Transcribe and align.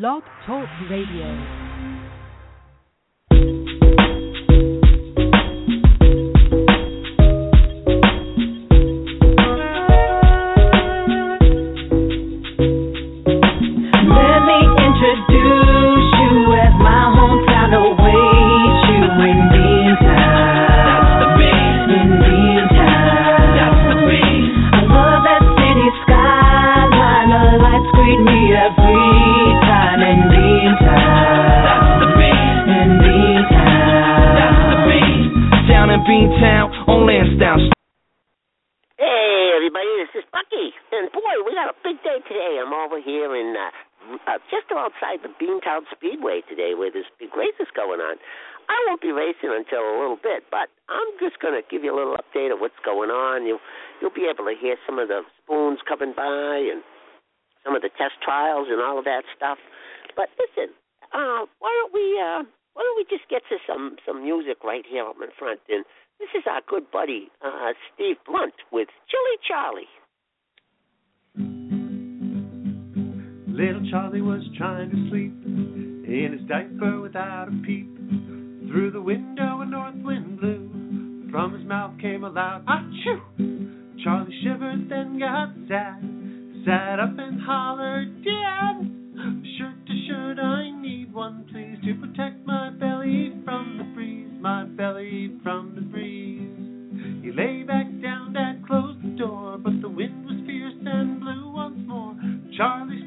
Blog 0.00 0.22
Talk 0.46 0.66
Radio. 0.88 1.91
On 36.88 37.06
Lansdowne. 37.06 37.70
Hey, 38.98 39.52
everybody, 39.54 39.90
this 40.02 40.22
is 40.22 40.26
Bucky. 40.30 40.74
And 40.94 41.10
boy, 41.10 41.34
we 41.46 41.54
got 41.54 41.70
a 41.70 41.76
big 41.82 41.98
day 42.02 42.22
today. 42.26 42.58
I'm 42.62 42.72
over 42.72 43.02
here 43.02 43.34
in 43.34 43.54
uh, 43.54 44.22
uh, 44.30 44.38
just 44.50 44.70
outside 44.70 45.22
the 45.22 45.32
Beantown 45.38 45.86
Speedway 45.90 46.42
today 46.46 46.74
where 46.74 46.90
this 46.90 47.06
big 47.18 47.34
race 47.34 47.56
is 47.58 47.70
going 47.74 47.98
on. 47.98 48.18
I 48.70 48.78
won't 48.86 49.02
be 49.02 49.10
racing 49.10 49.50
until 49.50 49.82
a 49.82 49.96
little 49.98 50.18
bit, 50.18 50.46
but 50.50 50.70
I'm 50.86 51.10
just 51.18 51.42
going 51.42 51.54
to 51.58 51.66
give 51.66 51.82
you 51.82 51.90
a 51.90 51.98
little 51.98 52.14
update 52.14 52.54
of 52.54 52.62
what's 52.62 52.78
going 52.86 53.10
on. 53.10 53.46
You'll, 53.46 53.62
you'll 54.00 54.14
be 54.14 54.30
able 54.30 54.46
to 54.46 54.54
hear 54.54 54.78
some 54.86 54.98
of 55.02 55.10
the 55.10 55.26
spoons 55.42 55.82
coming 55.82 56.14
by 56.14 56.62
and 56.70 56.82
some 57.66 57.74
of 57.74 57.82
the 57.82 57.90
test 57.98 58.22
trials 58.22 58.70
and 58.70 58.78
all 58.78 58.98
of 58.98 59.04
that 59.04 59.26
stuff. 59.34 59.58
But 60.14 60.30
listen, 60.38 60.74
uh, 61.10 61.46
why 61.58 61.70
don't 61.74 61.94
we 61.94 62.06
uh, 62.22 62.42
why 62.74 62.82
don't 62.82 62.96
we 62.96 63.04
just 63.08 63.28
get 63.28 63.42
to 63.48 63.56
some 63.66 63.96
some 64.06 64.22
music 64.22 64.64
right 64.64 64.84
here 64.88 65.04
up 65.04 65.16
in 65.22 65.28
front? 65.38 65.60
And 65.68 65.84
this 66.18 66.28
is 66.34 66.44
our 66.46 66.60
good 66.66 66.90
buddy 66.90 67.30
uh, 67.44 67.72
Steve 67.94 68.16
Blunt 68.26 68.54
with 68.70 68.88
Chilly 69.08 69.38
Charlie. 69.46 69.90
Little 73.52 73.90
Charlie 73.90 74.22
was 74.22 74.42
trying 74.56 74.90
to 74.90 75.10
sleep 75.10 75.32
in 75.44 76.38
his 76.38 76.48
diaper 76.48 77.00
without 77.00 77.48
a 77.48 77.62
peep. 77.66 77.86
Through 78.68 78.92
the 78.92 79.02
window 79.02 79.60
a 79.60 79.66
north 79.66 79.96
wind 79.96 80.40
blew. 80.40 81.28
From 81.30 81.54
his 81.54 81.66
mouth 81.66 81.98
came 82.00 82.24
a 82.24 82.30
loud 82.30 82.64
achoo. 82.66 84.02
Charlie 84.02 84.34
shivered, 84.42 84.88
then 84.88 85.18
got 85.18 85.52
sad. 85.68 86.00
Sat 86.64 86.98
up 86.98 87.18
and 87.18 87.40
hollered, 87.40 88.24
Dad! 88.24 89.01
Shirt 89.22 89.86
to 89.86 90.06
shirt, 90.08 90.38
I 90.40 90.72
need 90.82 91.14
one, 91.14 91.46
please, 91.52 91.78
to 91.86 91.94
protect 92.00 92.44
my 92.44 92.70
belly 92.70 93.30
from 93.44 93.78
the 93.78 93.84
breeze. 93.94 94.26
My 94.40 94.64
belly 94.64 95.38
from 95.44 95.76
the 95.76 95.80
breeze. 95.80 97.22
He 97.22 97.30
lay 97.30 97.62
back 97.62 97.86
down, 98.02 98.32
Dad 98.32 98.66
closed 98.66 98.98
the 99.00 99.16
door, 99.16 99.58
but 99.58 99.80
the 99.80 99.88
wind 99.88 100.24
was 100.24 100.42
fierce 100.44 100.74
and 100.84 101.20
blew 101.20 101.52
once 101.52 101.78
more. 101.86 102.16
Charlie 102.56 103.01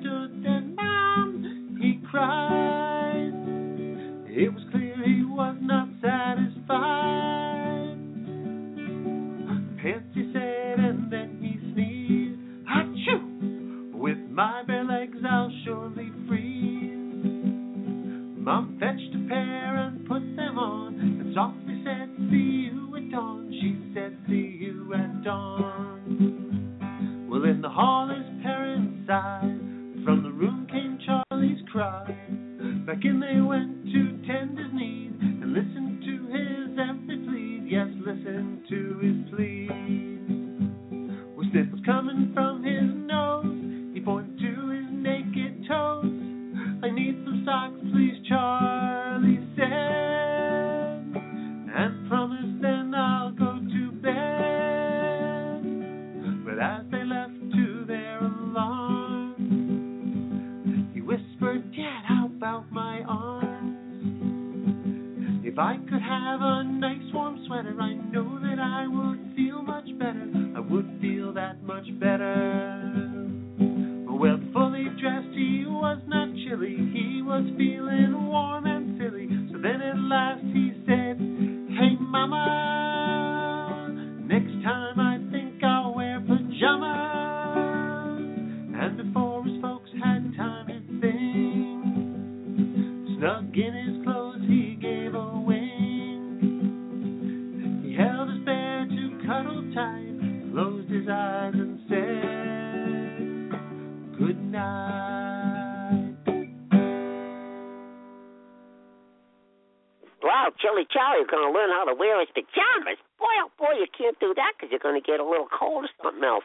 I 68.86 68.88
would 68.88 69.15
get 115.16 115.24
a 115.24 115.30
little 115.30 115.48
cold 115.48 115.86
or 115.86 115.92
something 116.04 116.24
else. 116.24 116.44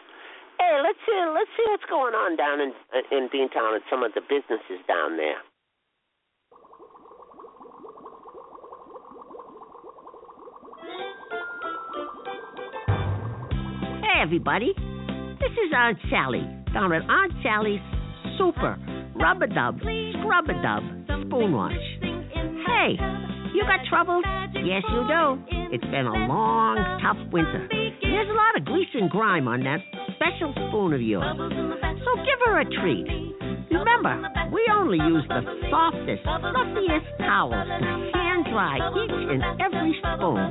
Hey, 0.61 0.79
let's 0.83 0.99
see, 1.03 1.19
let's 1.35 1.51
see 1.59 1.67
what's 1.67 1.89
going 1.91 2.15
on 2.15 2.37
down 2.37 2.61
in 2.61 2.71
in 3.11 3.29
Beantown 3.35 3.75
and 3.75 3.83
some 3.91 4.05
of 4.05 4.15
the 4.15 4.21
businesses 4.21 4.79
down 4.87 5.17
there. 5.17 5.43
Hey, 14.07 14.23
everybody. 14.23 14.73
This 15.41 15.53
is 15.53 15.73
Aunt 15.75 15.99
Sally 16.11 16.47
down 16.73 16.93
at 16.93 17.03
Aunt 17.09 17.33
Sally's 17.43 17.81
Super 18.39 18.79
Rubber 19.17 19.49
Dub 19.49 19.81
Scrub 19.81 20.45
a 20.47 20.63
Dub 20.63 20.85
Spoon 21.27 21.53
Wash. 21.53 21.73
Hey, 22.03 22.95
you 23.55 23.65
got 23.65 23.81
troubles? 23.89 24.25
Yes, 24.55 24.83
you 24.93 25.03
do. 25.09 25.43
It's 25.73 25.85
been 25.85 26.07
a 26.07 26.27
long, 26.29 26.77
tough 27.03 27.33
winter. 27.33 27.90
There's 28.11 28.29
a 28.29 28.35
lot 28.35 28.59
of 28.59 28.65
grease 28.67 28.91
and 28.95 29.09
grime 29.09 29.47
on 29.47 29.63
that 29.63 29.81
special 30.19 30.53
spoon 30.69 30.93
of 30.93 31.01
yours. 31.01 31.39
So 32.03 32.11
give 32.27 32.41
her 32.45 32.61
a 32.61 32.67
treat. 32.67 33.07
Remember, 33.71 34.19
we 34.51 34.67
only 34.75 34.99
use 34.99 35.25
the 35.31 35.47
softest, 35.71 36.27
fluffiest 36.27 37.07
towels 37.23 37.55
to 37.55 37.89
hand 38.11 38.51
dry 38.51 38.77
each 38.99 39.19
and 39.31 39.43
every 39.63 39.95
spoon. 40.03 40.43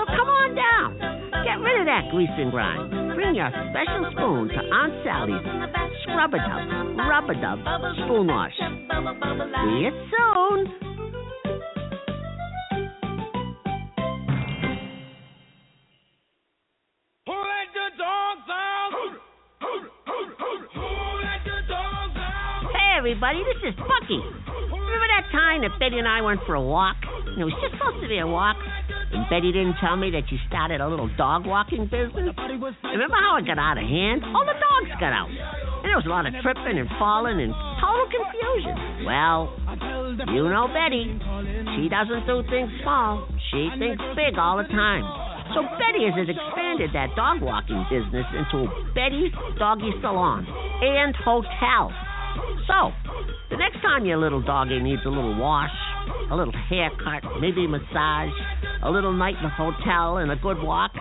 So 0.00 0.08
come 0.08 0.28
on 0.32 0.56
down. 0.56 0.96
Get 1.44 1.60
rid 1.60 1.80
of 1.80 1.86
that 1.86 2.08
grease 2.10 2.32
and 2.40 2.50
grime. 2.50 2.88
Bring 3.14 3.36
your 3.36 3.52
special 3.52 4.08
spoon 4.16 4.48
to 4.48 4.60
Aunt 4.72 4.94
Sally's 5.04 5.68
scrub 6.08 6.34
a 6.34 6.38
dub, 6.38 6.96
rub 7.04 7.30
a 7.30 7.34
dub, 7.34 7.58
spoon 8.04 8.26
wash. 8.26 8.56
See 8.56 9.84
you 9.84 9.92
soon. 10.08 10.87
Everybody, 23.08 23.40
this 23.40 23.72
is 23.72 23.76
Bucky. 23.88 24.20
Remember 24.68 25.08
that 25.16 25.32
time 25.32 25.64
that 25.64 25.72
Betty 25.80 25.96
and 25.96 26.04
I 26.04 26.20
went 26.20 26.44
for 26.44 26.52
a 26.52 26.60
walk? 26.60 27.00
It 27.40 27.40
was 27.40 27.56
just 27.64 27.72
supposed 27.72 28.04
to 28.04 28.08
be 28.08 28.20
a 28.20 28.28
walk, 28.28 28.60
and 29.16 29.24
Betty 29.32 29.48
didn't 29.48 29.80
tell 29.80 29.96
me 29.96 30.12
that 30.12 30.28
you 30.28 30.36
started 30.44 30.84
a 30.84 30.88
little 30.92 31.08
dog 31.16 31.48
walking 31.48 31.88
business? 31.88 32.36
Remember 32.36 33.16
how 33.16 33.40
it 33.40 33.48
got 33.48 33.56
out 33.56 33.80
of 33.80 33.88
hand? 33.88 34.28
All 34.28 34.44
the 34.44 34.52
dogs 34.52 34.92
got 35.00 35.16
out. 35.16 35.32
And 35.32 35.88
there 35.88 35.96
was 35.96 36.04
a 36.04 36.12
lot 36.12 36.28
of 36.28 36.36
tripping 36.44 36.76
and 36.76 36.84
falling 37.00 37.40
and 37.40 37.56
total 37.80 38.12
confusion. 38.12 38.76
Well, 39.08 39.56
you 40.28 40.44
know 40.52 40.68
Betty. 40.68 41.08
She 41.80 41.88
doesn't 41.88 42.28
do 42.28 42.44
things 42.52 42.68
small. 42.84 43.24
She 43.48 43.72
thinks 43.80 44.04
big 44.20 44.36
all 44.36 44.60
the 44.60 44.68
time. 44.68 45.00
So 45.56 45.64
Betty 45.80 46.04
has 46.12 46.28
expanded 46.28 46.92
that 46.92 47.16
dog 47.16 47.40
walking 47.40 47.80
business 47.88 48.28
into 48.36 48.68
Betty's 48.92 49.32
Doggy 49.56 49.96
Salon 50.04 50.44
and 50.44 51.16
Hotel. 51.24 51.88
So, 52.68 52.92
the 53.50 53.56
next 53.56 53.80
time 53.80 54.04
your 54.04 54.18
little 54.18 54.42
doggy 54.42 54.78
needs 54.80 55.00
a 55.06 55.08
little 55.08 55.36
wash, 55.40 55.72
a 56.30 56.36
little 56.36 56.52
haircut, 56.68 57.24
maybe 57.40 57.64
a 57.64 57.68
massage, 57.68 58.30
a 58.84 58.90
little 58.90 59.12
night 59.12 59.36
in 59.36 59.42
the 59.42 59.48
hotel, 59.48 60.18
and 60.18 60.30
a 60.30 60.36
good 60.36 60.60
walk, 60.60 60.92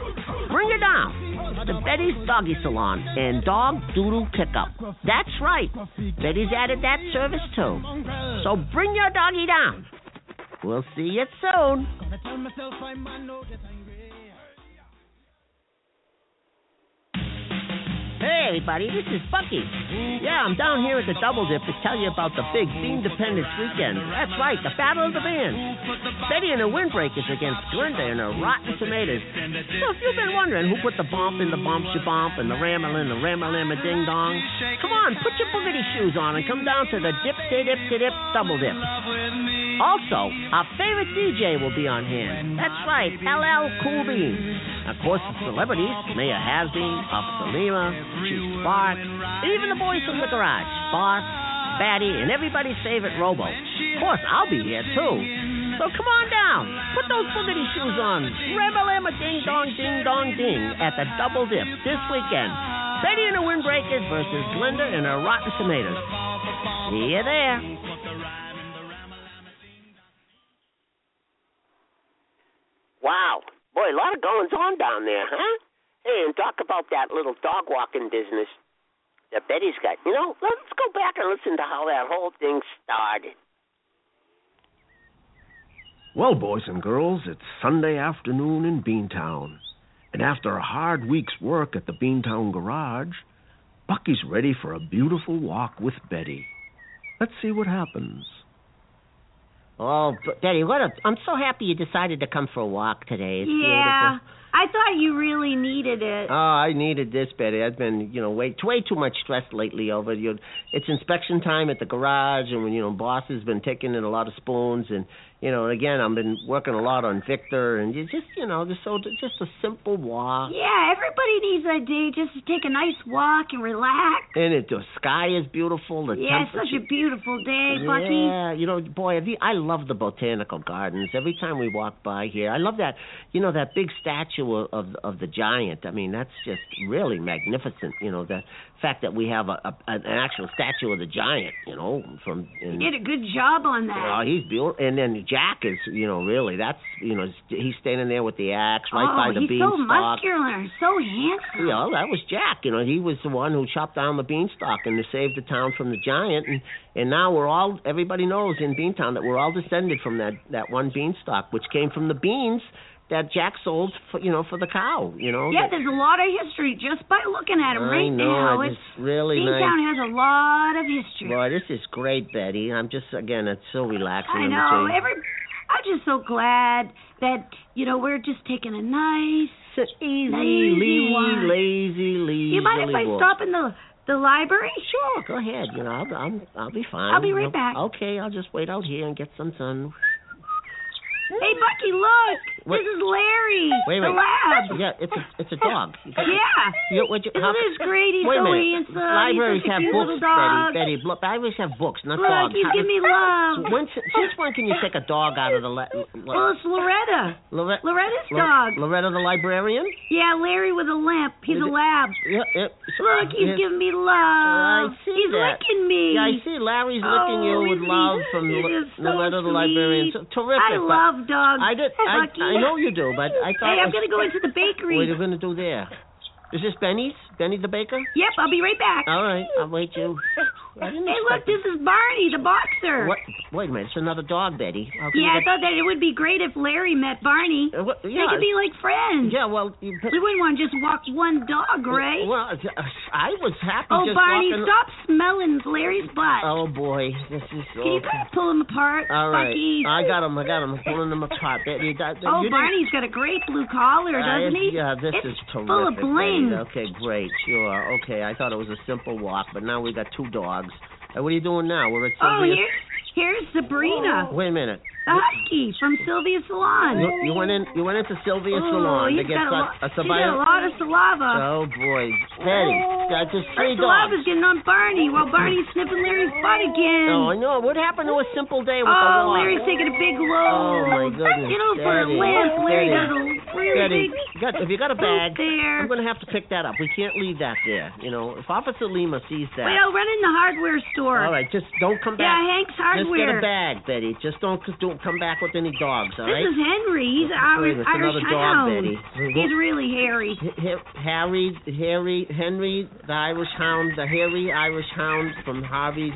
bring 0.50 0.72
her 0.72 0.80
down 0.80 1.68
to 1.68 1.74
Betty's 1.84 2.16
Doggy 2.25 2.56
Salon 2.64 3.04
and 3.04 3.44
Dog 3.44 3.75
Doodle 3.94 4.28
Pickup. 4.31 4.96
That's 5.04 5.30
right. 5.42 5.68
Betty's 6.16 6.50
added 6.56 6.80
that 6.84 6.98
service 7.12 7.44
too. 7.56 7.84
So 8.44 8.56
bring 8.74 8.96
your 8.96 9.10
doggy 9.12 9.46
down. 9.46 9.86
We'll 10.64 10.86
see 10.96 11.04
you 11.19 11.25
soon. 11.42 11.86
Hey, 18.18 18.50
everybody, 18.50 18.90
this 18.90 19.06
is 19.14 19.22
Bucky. 19.30 19.62
Yeah, 20.25 20.42
I'm 20.42 20.58
down 20.58 20.81
here 20.81 20.98
at 20.98 21.06
the 21.06 21.14
Double 21.22 21.46
Dip 21.46 21.62
to 21.62 21.74
tell 21.86 21.94
you 21.94 22.10
about 22.10 22.34
the 22.34 22.42
big 22.50 22.66
Bean 22.81 23.06
Dependence 23.06 23.46
Weekend. 23.62 24.02
That's 24.10 24.34
right, 24.42 24.58
the 24.66 24.74
Battle 24.74 25.06
of 25.06 25.14
the 25.14 25.22
Bands. 25.22 25.54
Betty 26.25 26.50
and 26.50 26.58
the 26.58 26.66
Windbreakers 26.66 27.30
against 27.30 27.62
Glinda 27.69 28.02
and 28.10 28.18
her 28.18 28.34
Rotten 28.42 28.74
Tomatoes. 28.81 29.22
So 29.22 29.94
if 29.94 30.02
you've 30.02 30.18
been 30.18 30.34
wondering 30.34 30.66
who 30.66 30.81
put 30.81 30.98
the 30.98 31.06
bump 31.06 31.46
in 31.46 31.54
the 31.54 31.62
bump 31.62 31.86
bump 32.02 32.42
and 32.42 32.50
the 32.50 32.58
rammer 32.58 32.90
in 32.98 33.06
the 33.06 33.22
rammer 33.22 33.54
ding 33.86 34.02
dong, 34.10 34.34
come 34.81 34.90
on, 34.98 35.14
put 35.22 35.38
your 35.38 35.54
boogity 35.54 35.86
shoes 35.94 36.18
on 36.18 36.42
and 36.42 36.44
come 36.50 36.66
down 36.66 36.90
to 36.90 36.98
the 36.98 37.14
Dip 37.22 37.38
Dip 37.54 37.69
Dip 37.69 38.02
Dip 38.02 38.16
Double 38.34 38.58
Dip. 38.58 38.74
Also, 39.78 40.34
our 40.58 40.66
favorite 40.74 41.14
DJ 41.14 41.62
will 41.62 41.75
be 41.78 41.86
on 41.86 42.02
hand. 42.02 42.58
That's 42.58 42.81
right, 42.90 43.14
LL 43.22 43.69
Cool 43.86 44.10
Bean. 44.10 44.34
Of 44.88 44.95
course, 45.04 45.19
the 45.19 45.51
celebrities, 45.51 45.92
Maya 46.16 46.39
Hasbeen, 46.39 46.98
Officer 47.12 47.51
Lima, 47.51 47.92
Chief 48.24 48.39
Spark, 48.63 48.95
even 49.44 49.68
the 49.68 49.75
boys 49.75 50.00
from 50.07 50.24
the 50.24 50.31
garage, 50.31 50.72
Boss, 50.95 51.24
Batty, 51.75 52.07
and 52.07 52.31
everybody's 52.31 52.80
favorite 52.88 53.19
Robo. 53.19 53.51
Of 53.51 53.98
course, 54.00 54.24
I'll 54.24 54.48
be 54.48 54.63
here 54.63 54.88
too. 54.95 55.13
So 55.75 55.92
come 55.92 56.07
on 56.07 56.25
down, 56.31 56.63
put 56.95 57.06
those 57.12 57.28
boogity 57.36 57.68
shoes 57.75 58.00
on, 58.00 58.31
rebel 58.56 58.88
ding 59.19 59.44
dong 59.44 59.68
ding 59.75 60.07
dong 60.07 60.34
ding 60.39 60.63
at 60.80 60.95
the 60.95 61.04
Double 61.19 61.44
Dip 61.45 61.68
this 61.83 62.01
weekend. 62.07 62.51
Betty 63.04 63.28
and 63.28 63.36
the 63.38 63.44
Windbreakers 63.44 64.07
versus 64.07 64.44
Glinda 64.56 64.88
and 64.88 65.06
her 65.06 65.19
Rotten 65.19 65.51
Tomatoes. 65.60 66.00
See 66.90 67.12
you 67.12 67.22
there. 67.28 67.60
Wow. 73.04 73.42
Boy, 73.77 73.94
a 73.94 73.95
lot 73.95 74.09
of 74.09 74.25
goings 74.25 74.50
on 74.57 74.75
down 74.79 75.06
there, 75.06 75.29
huh? 75.29 75.57
Hey, 76.03 76.25
and 76.25 76.35
talk 76.35 76.56
about 76.59 76.89
that 76.89 77.13
little 77.13 77.35
dog 77.44 77.69
walking 77.69 78.09
business 78.09 78.50
that 79.31 79.47
Betty's 79.47 79.77
got. 79.83 79.97
You 80.03 80.13
know, 80.13 80.33
let's 80.41 80.74
go 80.74 80.91
back 80.97 81.13
and 81.18 81.29
listen 81.29 81.57
to 81.57 81.62
how 81.62 81.85
that 81.85 82.09
whole 82.09 82.31
thing 82.39 82.59
started. 82.83 83.38
Well, 86.15 86.33
boys 86.33 86.63
and 86.65 86.81
girls, 86.81 87.21
it's 87.27 87.39
Sunday 87.62 88.00
afternoon 88.00 88.65
in 88.65 88.81
Beantown. 88.81 89.59
And 90.12 90.23
after 90.23 90.57
a 90.57 90.63
hard 90.63 91.07
week's 91.07 91.39
work 91.39 91.75
at 91.75 91.85
the 91.85 91.94
Beantown 91.94 92.51
garage, 92.51 93.13
Bucky's 93.88 94.23
ready 94.27 94.56
for 94.59 94.73
a 94.73 94.80
beautiful 94.80 95.38
walk 95.38 95.80
with 95.80 95.94
Betty. 96.09 96.47
Let's 97.19 97.33
see 97.44 97.51
what 97.51 97.68
happens. 97.68 98.25
Oh, 99.79 100.15
Betty, 100.41 100.63
what 100.63 100.81
a, 100.81 100.89
I'm 101.06 101.18
so 101.25 101.35
happy 101.35 101.65
you 101.65 101.75
decided 101.75 102.21
to 102.21 102.27
come 102.27 102.47
for 102.53 102.62
a 102.62 102.65
walk 102.65 103.06
today. 103.06 103.41
It's 103.41 103.51
yeah, 103.51 104.18
beautiful. 104.18 104.33
I 104.53 104.65
thought 104.71 105.00
you 105.00 105.15
really 105.15 105.56
needed 105.56 106.01
it. 106.01 106.29
Oh, 106.31 106.33
I 106.33 106.74
needed 106.74 107.12
this, 107.12 107.27
Betty. 107.38 107.62
I've 107.62 107.77
been, 107.77 108.09
you 108.12 108.21
know, 108.21 108.31
way 108.31 108.56
way 108.63 108.81
too 108.81 108.95
much 108.95 109.15
stress 109.24 109.44
lately 109.53 109.91
over 109.91 110.13
you. 110.13 110.33
know, 110.33 110.39
It's 110.74 110.85
inspection 110.88 111.41
time 111.41 111.69
at 111.69 111.77
the 111.77 111.85
garage, 111.85 112.47
and 112.50 112.63
when 112.63 112.74
you 112.74 112.81
know, 112.81 112.91
boss 112.91 113.24
has 113.29 113.44
been 113.44 113.62
taking 113.62 113.94
in 113.94 114.03
a 114.03 114.09
lot 114.09 114.27
of 114.27 114.33
spoons, 114.38 114.88
and 114.89 115.06
you 115.39 115.51
know, 115.51 115.69
again, 115.69 116.01
I've 116.01 116.16
been 116.16 116.36
working 116.48 116.74
a 116.74 116.81
lot 116.81 117.06
on 117.06 117.22
Victor, 117.28 117.78
and 117.78 117.94
you 117.94 118.06
just, 118.06 118.25
you 118.36 118.48
know, 118.48 118.66
just 118.66 118.80
so 118.84 118.98
just 118.98 119.36
a 119.39 119.45
simple 119.62 119.95
walk. 119.95 120.51
Yeah, 120.51 120.92
everybody 120.92 121.39
needs 121.42 121.66
a 121.66 121.86
day 121.86 122.10
just 122.10 122.34
to 122.34 122.42
take 122.51 122.66
a 122.66 122.72
nice 122.72 122.98
walk 123.06 123.48
and 123.51 123.62
relax. 123.62 124.25
And 124.34 124.51
it, 124.51 124.68
the 124.68 124.81
sky 124.95 125.28
is 125.38 125.45
beautiful. 125.54 126.07
The 126.07 126.16
yeah, 126.16 126.42
it's 126.42 126.51
such 126.54 126.74
a 126.75 126.84
beautiful 126.88 127.38
day, 127.44 127.75
Bucky. 127.86 128.10
Yeah, 128.10 128.54
you 128.54 128.66
know, 128.66 128.81
boy, 128.81 129.19
I 129.39 129.54
love 129.54 129.88
the 129.88 129.94
botanical 129.94 130.57
gardens. 130.57 131.12
Every 131.13 131.38
time 131.40 131.60
we 131.60 131.69
walk 131.69 132.01
by 132.01 132.28
here, 132.33 132.50
I 132.50 132.57
love 132.57 132.78
that. 132.78 132.95
You 133.31 133.42
know, 133.42 133.51
that 133.51 133.75
big 133.75 133.90
statue 134.01 134.51
of 134.56 134.68
of, 134.74 134.95
of 135.04 135.19
the 135.19 135.28
giant. 135.28 135.86
I 135.86 135.92
mean, 135.92 136.12
that's 136.13 136.33
just 136.45 136.62
really 136.90 137.19
magnificent. 137.19 137.94
You 138.01 138.12
know, 138.12 138.25
the 138.25 138.42
fact 138.81 139.01
that 139.01 139.13
we 139.13 139.27
have 139.29 139.50
a, 139.50 139.57
a 139.63 139.74
an 139.88 140.03
actual 140.06 140.47
statue 140.53 140.91
of 140.91 141.00
the 141.00 141.06
giant. 141.06 141.53
You 141.65 141.75
know, 141.75 142.03
from 142.24 142.47
You 142.62 142.71
and, 142.71 142.79
did 142.79 142.94
a 142.94 143.03
good 143.03 143.24
job 143.33 143.65
on 143.65 143.88
that. 143.88 143.97
Oh, 143.97 144.24
he's 144.25 144.47
beautiful. 144.47 144.75
And 144.79 144.97
then 144.97 145.25
Jack 145.27 145.62
is, 145.63 145.77
you 145.91 146.07
know, 146.07 146.24
really, 146.24 146.57
that's, 146.57 146.81
you 147.01 147.15
know, 147.15 147.27
he's 147.50 147.75
standing 147.81 148.09
there 148.09 148.24
with 148.24 148.38
the 148.38 148.53
axe 148.53 148.89
right 148.94 149.07
oh, 149.07 149.18
by 149.18 149.33
the 149.33 149.45
he's 149.47 149.59
so 149.59 149.77
muscular, 149.77 150.65
so 150.79 150.97
handsome. 151.00 151.65
You 151.65 151.74
know, 151.74 151.91
that 151.91 152.07
was 152.09 152.21
Jack. 152.29 152.63
You 152.63 152.71
know, 152.71 152.85
he 152.85 153.00
was 153.00 153.18
the 153.24 153.29
one 153.29 153.53
who 153.53 153.65
chopped 153.74 153.95
down 153.95 154.18
the 154.18 154.24
beanstalk 154.24 154.81
and 154.85 154.97
saved 155.12 155.33
the 155.35 155.45
town 155.47 155.73
from 155.77 155.89
the 155.91 155.97
giant. 156.03 156.47
And 156.47 156.62
and 156.95 157.09
now 157.12 157.31
we're 157.31 157.47
all, 157.47 157.80
everybody 157.85 158.25
knows 158.25 158.56
in 158.59 158.75
Beantown 158.75 159.13
that 159.13 159.23
we're 159.23 159.37
all 159.37 159.54
descended 159.54 159.99
from 160.04 160.18
that 160.18 160.33
that 160.52 160.69
one 160.69 160.92
beanstalk, 160.94 161.54
which 161.54 161.63
came 161.71 161.90
from 161.92 162.07
the 162.07 162.16
beans 162.16 162.61
that 163.09 163.31
Jack 163.31 163.54
sold, 163.64 163.94
for, 164.11 164.19
you 164.19 164.31
know, 164.31 164.44
for 164.49 164.59
the 164.59 164.68
cow. 164.68 165.14
You 165.18 165.31
know. 165.31 165.49
Yeah, 165.52 165.68
there's 165.71 165.87
a 165.87 165.95
lot 165.95 166.19
of 166.19 166.28
history 166.44 166.76
just 166.76 167.07
by 167.07 167.19
looking 167.26 167.57
at 167.64 167.78
him 167.78 167.83
I 167.87 167.92
right 168.04 168.09
know, 168.09 168.57
now. 168.57 168.61
it's 168.61 168.73
It's 168.76 168.99
really 168.99 169.40
nice. 169.40 169.64
has 169.64 169.97
a 170.04 170.11
lot 170.11 170.76
of 170.76 170.85
history. 170.85 171.30
Boy, 171.30 171.49
this 171.49 171.64
is 171.69 171.80
great, 171.92 172.31
Betty. 172.33 172.71
I'm 172.71 172.90
just 172.90 173.07
again, 173.16 173.47
it's 173.47 173.64
so 173.71 173.83
relaxing. 173.83 174.35
I 174.35 174.47
know. 174.52 174.87
Every, 174.92 175.14
I'm 175.71 175.83
just 175.87 176.04
so 176.06 176.23
glad 176.26 176.92
that 177.21 177.47
you 177.76 177.85
know 177.85 177.97
we're 177.97 178.18
just 178.19 178.44
taking 178.47 178.76
a 178.76 178.81
nice, 178.81 179.49
easy, 180.02 180.30
lazy 180.31 181.09
walk. 181.11 181.47
lazy, 181.47 182.14
lazy. 182.23 182.56
You 182.56 182.61
mind 182.61 182.90
if 182.90 182.95
I 182.95 183.04
walk. 183.07 183.19
stop 183.21 183.37
in 183.42 183.52
the 183.52 183.73
the 184.07 184.16
library? 184.16 184.71
Sure, 184.92 185.23
go 185.28 185.37
ahead. 185.37 185.68
You 185.76 185.83
know, 185.83 185.92
I'll, 185.92 186.16
I'll, 186.16 186.42
I'll 186.56 186.71
be 186.71 186.85
fine. 186.90 187.14
I'll 187.14 187.21
be 187.21 187.33
right 187.33 187.42
You 187.42 187.47
know. 187.47 187.52
back. 187.52 187.76
Okay, 187.76 188.19
I'll 188.19 188.30
just 188.30 188.47
wait 188.54 188.69
out 188.69 188.85
here 188.85 189.06
and 189.07 189.16
get 189.18 189.28
some 189.37 189.54
sun. 189.57 189.94
Hey, 191.28 191.54
Bucky, 191.60 191.92
look! 191.92 192.40
What? 192.68 192.84
This 192.84 192.88
is 192.88 193.00
Larry, 193.00 193.72
Wait, 193.88 194.00
the 194.04 194.12
wait. 194.12 194.19
lab. 194.19 194.64
Yeah, 194.76 194.92
it's 195.00 195.12
a, 195.16 195.24
it's 195.40 195.52
a 195.56 195.60
dog. 195.64 195.96
You 196.04 196.12
Yeah. 196.36 196.64
You, 196.92 197.07
what 197.07 197.24
you, 197.24 197.31
Isn't 197.31 197.40
how, 197.44 197.56
this 197.56 197.80
great? 197.80 198.12
He's 198.16 198.28
wait 198.28 198.40
a 198.40 198.44
so 198.44 198.52
minute. 198.52 198.92
handsome. 198.92 199.07
Libraries 199.07 199.64
He's 199.64 199.72
such 199.72 199.80
a 199.80 199.88
have 199.88 199.96
books. 199.96 200.19
Betty. 200.19 200.76
Betty, 200.76 200.96
libraries 201.07 201.57
have 201.64 201.74
books, 201.80 202.00
not 202.04 202.19
Look, 202.19 202.28
dogs. 202.28 202.52
he's 202.52 202.68
How- 202.68 202.76
giving 202.76 202.92
me 202.92 203.00
love. 203.00 203.72
When, 203.72 203.88
since 203.96 204.31
when 204.36 204.52
can 204.52 204.68
you 204.68 204.76
take 204.84 204.96
a 205.00 205.04
dog 205.07 205.40
out 205.40 205.56
of 205.56 205.64
the 205.64 205.72
la- 205.72 205.88
Well, 206.28 206.52
it's 206.56 206.64
Loretta. 206.68 207.40
Loretta? 207.56 207.84
Loretta's 207.88 208.28
Lo- 208.36 208.44
dog. 208.44 208.69
Loretta 208.80 209.16
the 209.16 209.24
librarian? 209.24 209.88
Yeah, 210.12 210.36
Larry 210.36 210.76
with 210.76 210.92
a 210.92 210.96
limp. 211.00 211.40
He's 211.48 211.60
a 211.64 211.68
lab. 211.72 212.12
Yeah, 212.28 212.44
yeah. 212.52 212.68
So- 213.00 213.04
Look, 213.07 213.31
he's 213.31 213.48
yeah. 213.56 213.64
giving 213.64 213.80
me 213.80 213.96
love. 213.96 214.12
I 214.12 214.92
love. 214.92 214.96
see 215.07 215.16
he's 215.16 215.31
that. 215.31 215.56
licking 215.56 215.88
me. 215.88 216.19
Yeah, 216.19 216.28
I 216.28 216.31
see. 216.44 216.60
Larry's 216.60 217.00
licking 217.00 217.40
Oh, 217.44 217.48
you 217.48 217.56
with 217.72 217.80
love 217.88 218.19
from 218.36 218.52
he 218.52 218.60
Lo- 218.60 218.76
is 218.84 218.92
so 219.00 219.07
Loretta 219.07 219.40
the 219.40 219.52
librarian. 219.56 220.12
So, 220.12 220.28
terrific. 220.36 220.68
I 220.68 220.76
but 220.84 220.84
love 221.18 221.28
dogs. 221.28 221.62
I 221.66 221.74
did. 221.74 221.92
I. 221.97 222.30
I 222.30 222.62
know 222.62 222.78
you 222.78 222.92
do, 222.92 223.14
but 223.16 223.33
I 223.33 223.54
thought. 223.57 223.74
Hey, 223.74 223.81
I'm 223.81 223.92
gonna 223.92 224.07
go 224.07 224.21
into 224.21 224.40
the 224.42 224.54
bakery. 224.54 224.95
What 224.95 225.02
are 225.02 225.12
you 225.12 225.18
gonna 225.18 225.38
do 225.38 225.56
there? 225.56 225.90
Is 226.54 226.62
this 226.62 226.74
Benny's? 226.80 227.14
Benny 227.38 227.57
the 227.57 227.68
baker? 227.68 228.00
Yep, 228.16 228.33
I'll 228.40 228.50
be 228.50 228.62
right 228.62 228.80
back. 228.80 229.06
All 229.07 229.24
right, 229.24 229.45
I'll 229.59 229.69
wait 229.69 229.92
you. 229.95 230.18
I 230.81 230.90
didn't 230.92 231.07
Hey, 231.07 231.19
look, 231.30 231.46
this 231.46 231.62
is 231.66 231.78
Barney, 231.84 232.28
the 232.31 232.42
boxer. 232.44 233.07
What? 233.07 233.18
Wait 233.52 233.69
a 233.69 233.74
minute, 233.74 233.88
it's 233.88 233.96
another 233.98 234.22
dog, 234.22 234.57
Betty. 234.60 234.92
Yeah, 235.16 235.40
I 235.40 235.42
thought 235.42 235.64
that 235.64 235.74
it 235.74 235.81
would 235.84 236.00
be 236.00 236.14
great 236.14 236.42
if 236.42 236.52
Larry 236.56 236.94
met 236.96 237.24
Barney. 237.24 237.72
Uh, 237.72 237.84
what, 237.84 238.04
They 238.04 238.12
could 238.14 238.44
be 238.44 238.54
like 238.54 238.76
friends. 238.84 239.31
yeah, 239.34 239.46
well, 239.48 239.72
you, 239.80 239.96
We 240.04 240.19
wouldn't 240.19 240.42
want 240.44 240.57
to 240.60 240.64
just 240.64 240.76
walk 240.84 241.02
one 241.10 241.48
dog, 241.48 241.88
right? 241.88 242.28
Well, 242.28 242.52
I 243.14 243.31
was 243.40 243.56
happy 243.64 243.88
oh, 243.90 244.06
Barney, 244.14 244.52
walking. 244.52 244.68
stop 244.68 244.88
smelling 245.07 245.54
Larry's 245.66 246.10
butt. 246.14 246.44
Oh 246.44 246.68
boy, 246.68 247.10
this 247.31 247.42
is. 247.56 247.64
Can 247.74 247.88
you 247.98 248.02
guys 248.04 248.28
pull 248.34 248.52
him 248.52 248.62
apart? 248.62 249.07
All 249.10 249.30
right, 249.31 249.50
Bucky? 249.56 249.84
I 249.88 250.04
got 250.06 250.22
him. 250.28 250.38
I 250.38 250.44
got 250.46 250.64
him. 250.64 250.76
I'm 250.76 250.84
pulling 250.84 251.10
them 251.10 251.24
apart. 251.24 251.62
Betty, 251.66 251.96
that, 251.98 252.19
that, 252.22 252.28
Oh, 252.28 252.44
you 252.44 252.50
Barney's 252.52 252.92
got 252.92 253.04
a 253.04 253.12
great 253.12 253.42
blue 253.48 253.66
collar, 253.72 254.19
Uh, 254.19 254.44
doesn't 254.52 254.56
he? 254.60 254.72
Yeah, 254.76 254.96
this 255.00 255.16
it's 255.24 255.34
is 255.34 255.38
terrific. 255.56 255.68
full 255.72 255.88
of 255.88 255.96
bling. 255.98 256.52
Betty. 256.52 256.68
Okay, 256.69 256.86
great, 257.00 257.31
sure. 257.48 257.96
Okay, 258.04 258.24
I 258.24 258.36
thought 258.36 258.52
it 258.52 258.60
was 258.60 258.69
a 258.69 258.80
simple 258.86 259.18
walk, 259.18 259.48
but 259.54 259.64
now 259.64 259.80
we 259.81 259.94
got 259.94 260.07
two 260.16 260.28
dogs. 260.30 260.67
Uh, 261.16 261.24
what 261.24 261.30
are 261.30 261.36
you 261.36 261.42
doing 261.42 261.68
now? 261.68 261.90
We're 261.90 262.07
at 262.07 262.14
Oh, 262.21 262.40
Sylvia's. 262.40 262.57
here, 262.57 262.68
here's 263.18 263.45
Sabrina, 263.57 264.30
oh. 264.30 264.36
Wait 264.38 264.47
a 264.47 264.56
minute. 264.56 264.80
the 265.09 265.14
husky 265.18 265.74
from 265.81 265.97
Sylvia's 266.06 266.45
Salon. 266.45 267.00
You, 267.02 267.31
you 267.31 267.33
went 267.33 267.50
in. 267.50 267.66
You 267.74 267.81
went 267.81 267.97
into 267.97 268.14
Sylvia's 268.21 268.62
oh, 268.62 268.78
salon 268.78 269.18
to 269.18 269.24
get 269.26 269.40
got 269.42 269.50
a, 269.81 269.88
a 269.88 269.90
he's 269.90 270.06
got 270.06 270.36
a 270.36 270.38
lot 270.38 270.62
of 270.68 270.71
saliva. 270.78 271.31
Oh 271.42 271.64
boy, 271.66 272.06
Betty, 272.44 272.76
oh. 272.78 273.07
that's 273.09 273.31
just 273.33 273.47
three 273.57 273.74
Her 273.74 273.81
dogs. 273.81 274.14
saliva's 274.14 274.24
getting 274.28 274.45
on 274.45 274.62
Barney 274.68 275.07
while 275.09 275.26
Barney's 275.31 275.66
sniffing 275.74 275.97
Larry's 276.04 276.30
butt 276.44 276.62
again. 276.62 277.07
Oh, 277.09 277.33
I 277.33 277.36
know. 277.40 277.57
What 277.64 277.80
happened 277.80 278.12
to 278.12 278.19
a 278.21 278.28
simple 278.38 278.62
day 278.62 278.83
with 278.86 278.92
the 278.94 279.07
Oh. 279.18 279.33
Larry's 279.33 279.64
taking 279.66 279.88
a 279.90 279.95
big 279.97 280.19
oh, 280.19 280.28
load. 280.28 280.47
Oh 280.47 280.92
my 280.92 281.06
goodness, 281.09 281.50
You 281.50 281.57
know, 281.57 281.71
for 281.81 281.94
a 281.97 282.06
Larry 282.06 282.92
does 282.92 283.09
a 283.09 283.19
really 283.56 284.12
big. 284.12 284.44
got, 284.44 284.59
if 284.62 284.68
you 284.69 284.78
got 284.78 284.92
a 284.92 285.00
bag, 285.00 285.33
there. 285.40 285.80
I'm 285.81 285.88
going 285.88 286.04
to 286.04 286.07
have 286.07 286.19
to 286.19 286.28
pick 286.30 286.52
that 286.52 286.68
up. 286.68 286.76
We 286.78 286.92
can't 286.94 287.16
leave 287.16 287.40
that 287.40 287.56
there. 287.66 287.95
You 288.04 288.12
know, 288.12 288.36
if 288.36 288.45
Officer 288.52 288.86
Lima 288.92 289.24
sees 289.31 289.47
that. 289.56 289.66
Wait, 289.66 289.80
I'll 289.80 289.95
run 289.95 290.06
in 290.06 290.19
the 290.21 290.33
hardware 290.36 290.78
store. 290.94 291.24
All 291.24 291.31
right, 291.31 291.47
just 291.50 291.66
don't 291.80 291.97
come 292.04 292.19
back. 292.19 292.28
Yeah, 292.28 292.44
Hank's 292.44 292.76
Hank's 292.76 293.06
Just 293.07 293.18
get 293.18 293.37
a 293.37 293.42
bag, 293.42 293.85
Betty. 293.87 294.16
Just 294.21 294.40
don't 294.42 294.61
don't 294.80 295.02
come 295.02 295.19
back 295.19 295.42
with 295.42 295.56
any 295.56 295.71
dogs, 295.80 296.14
all 296.19 296.26
This 296.28 296.33
right? 296.33 296.45
is 296.45 296.56
Henry. 296.56 297.07
He's 297.07 297.31
Wait, 297.31 297.40
Irish, 297.40 297.78
it's 297.80 297.87
Irish 297.87 298.23
dog, 298.30 298.56
hound. 298.56 298.71
Betty. 298.76 298.95
He's 299.33 299.54
really 299.57 299.90
hairy. 299.95 300.33
Harry, 301.04 301.52
Harry, 301.78 302.28
Henry, 302.35 302.90
the 303.06 303.14
Irish 303.14 303.49
Hound, 303.57 303.94
the 303.97 304.06
hairy 304.06 304.52
Irish 304.52 304.90
Hound 304.95 305.31
from 305.45 305.64
Harvey 305.64 306.11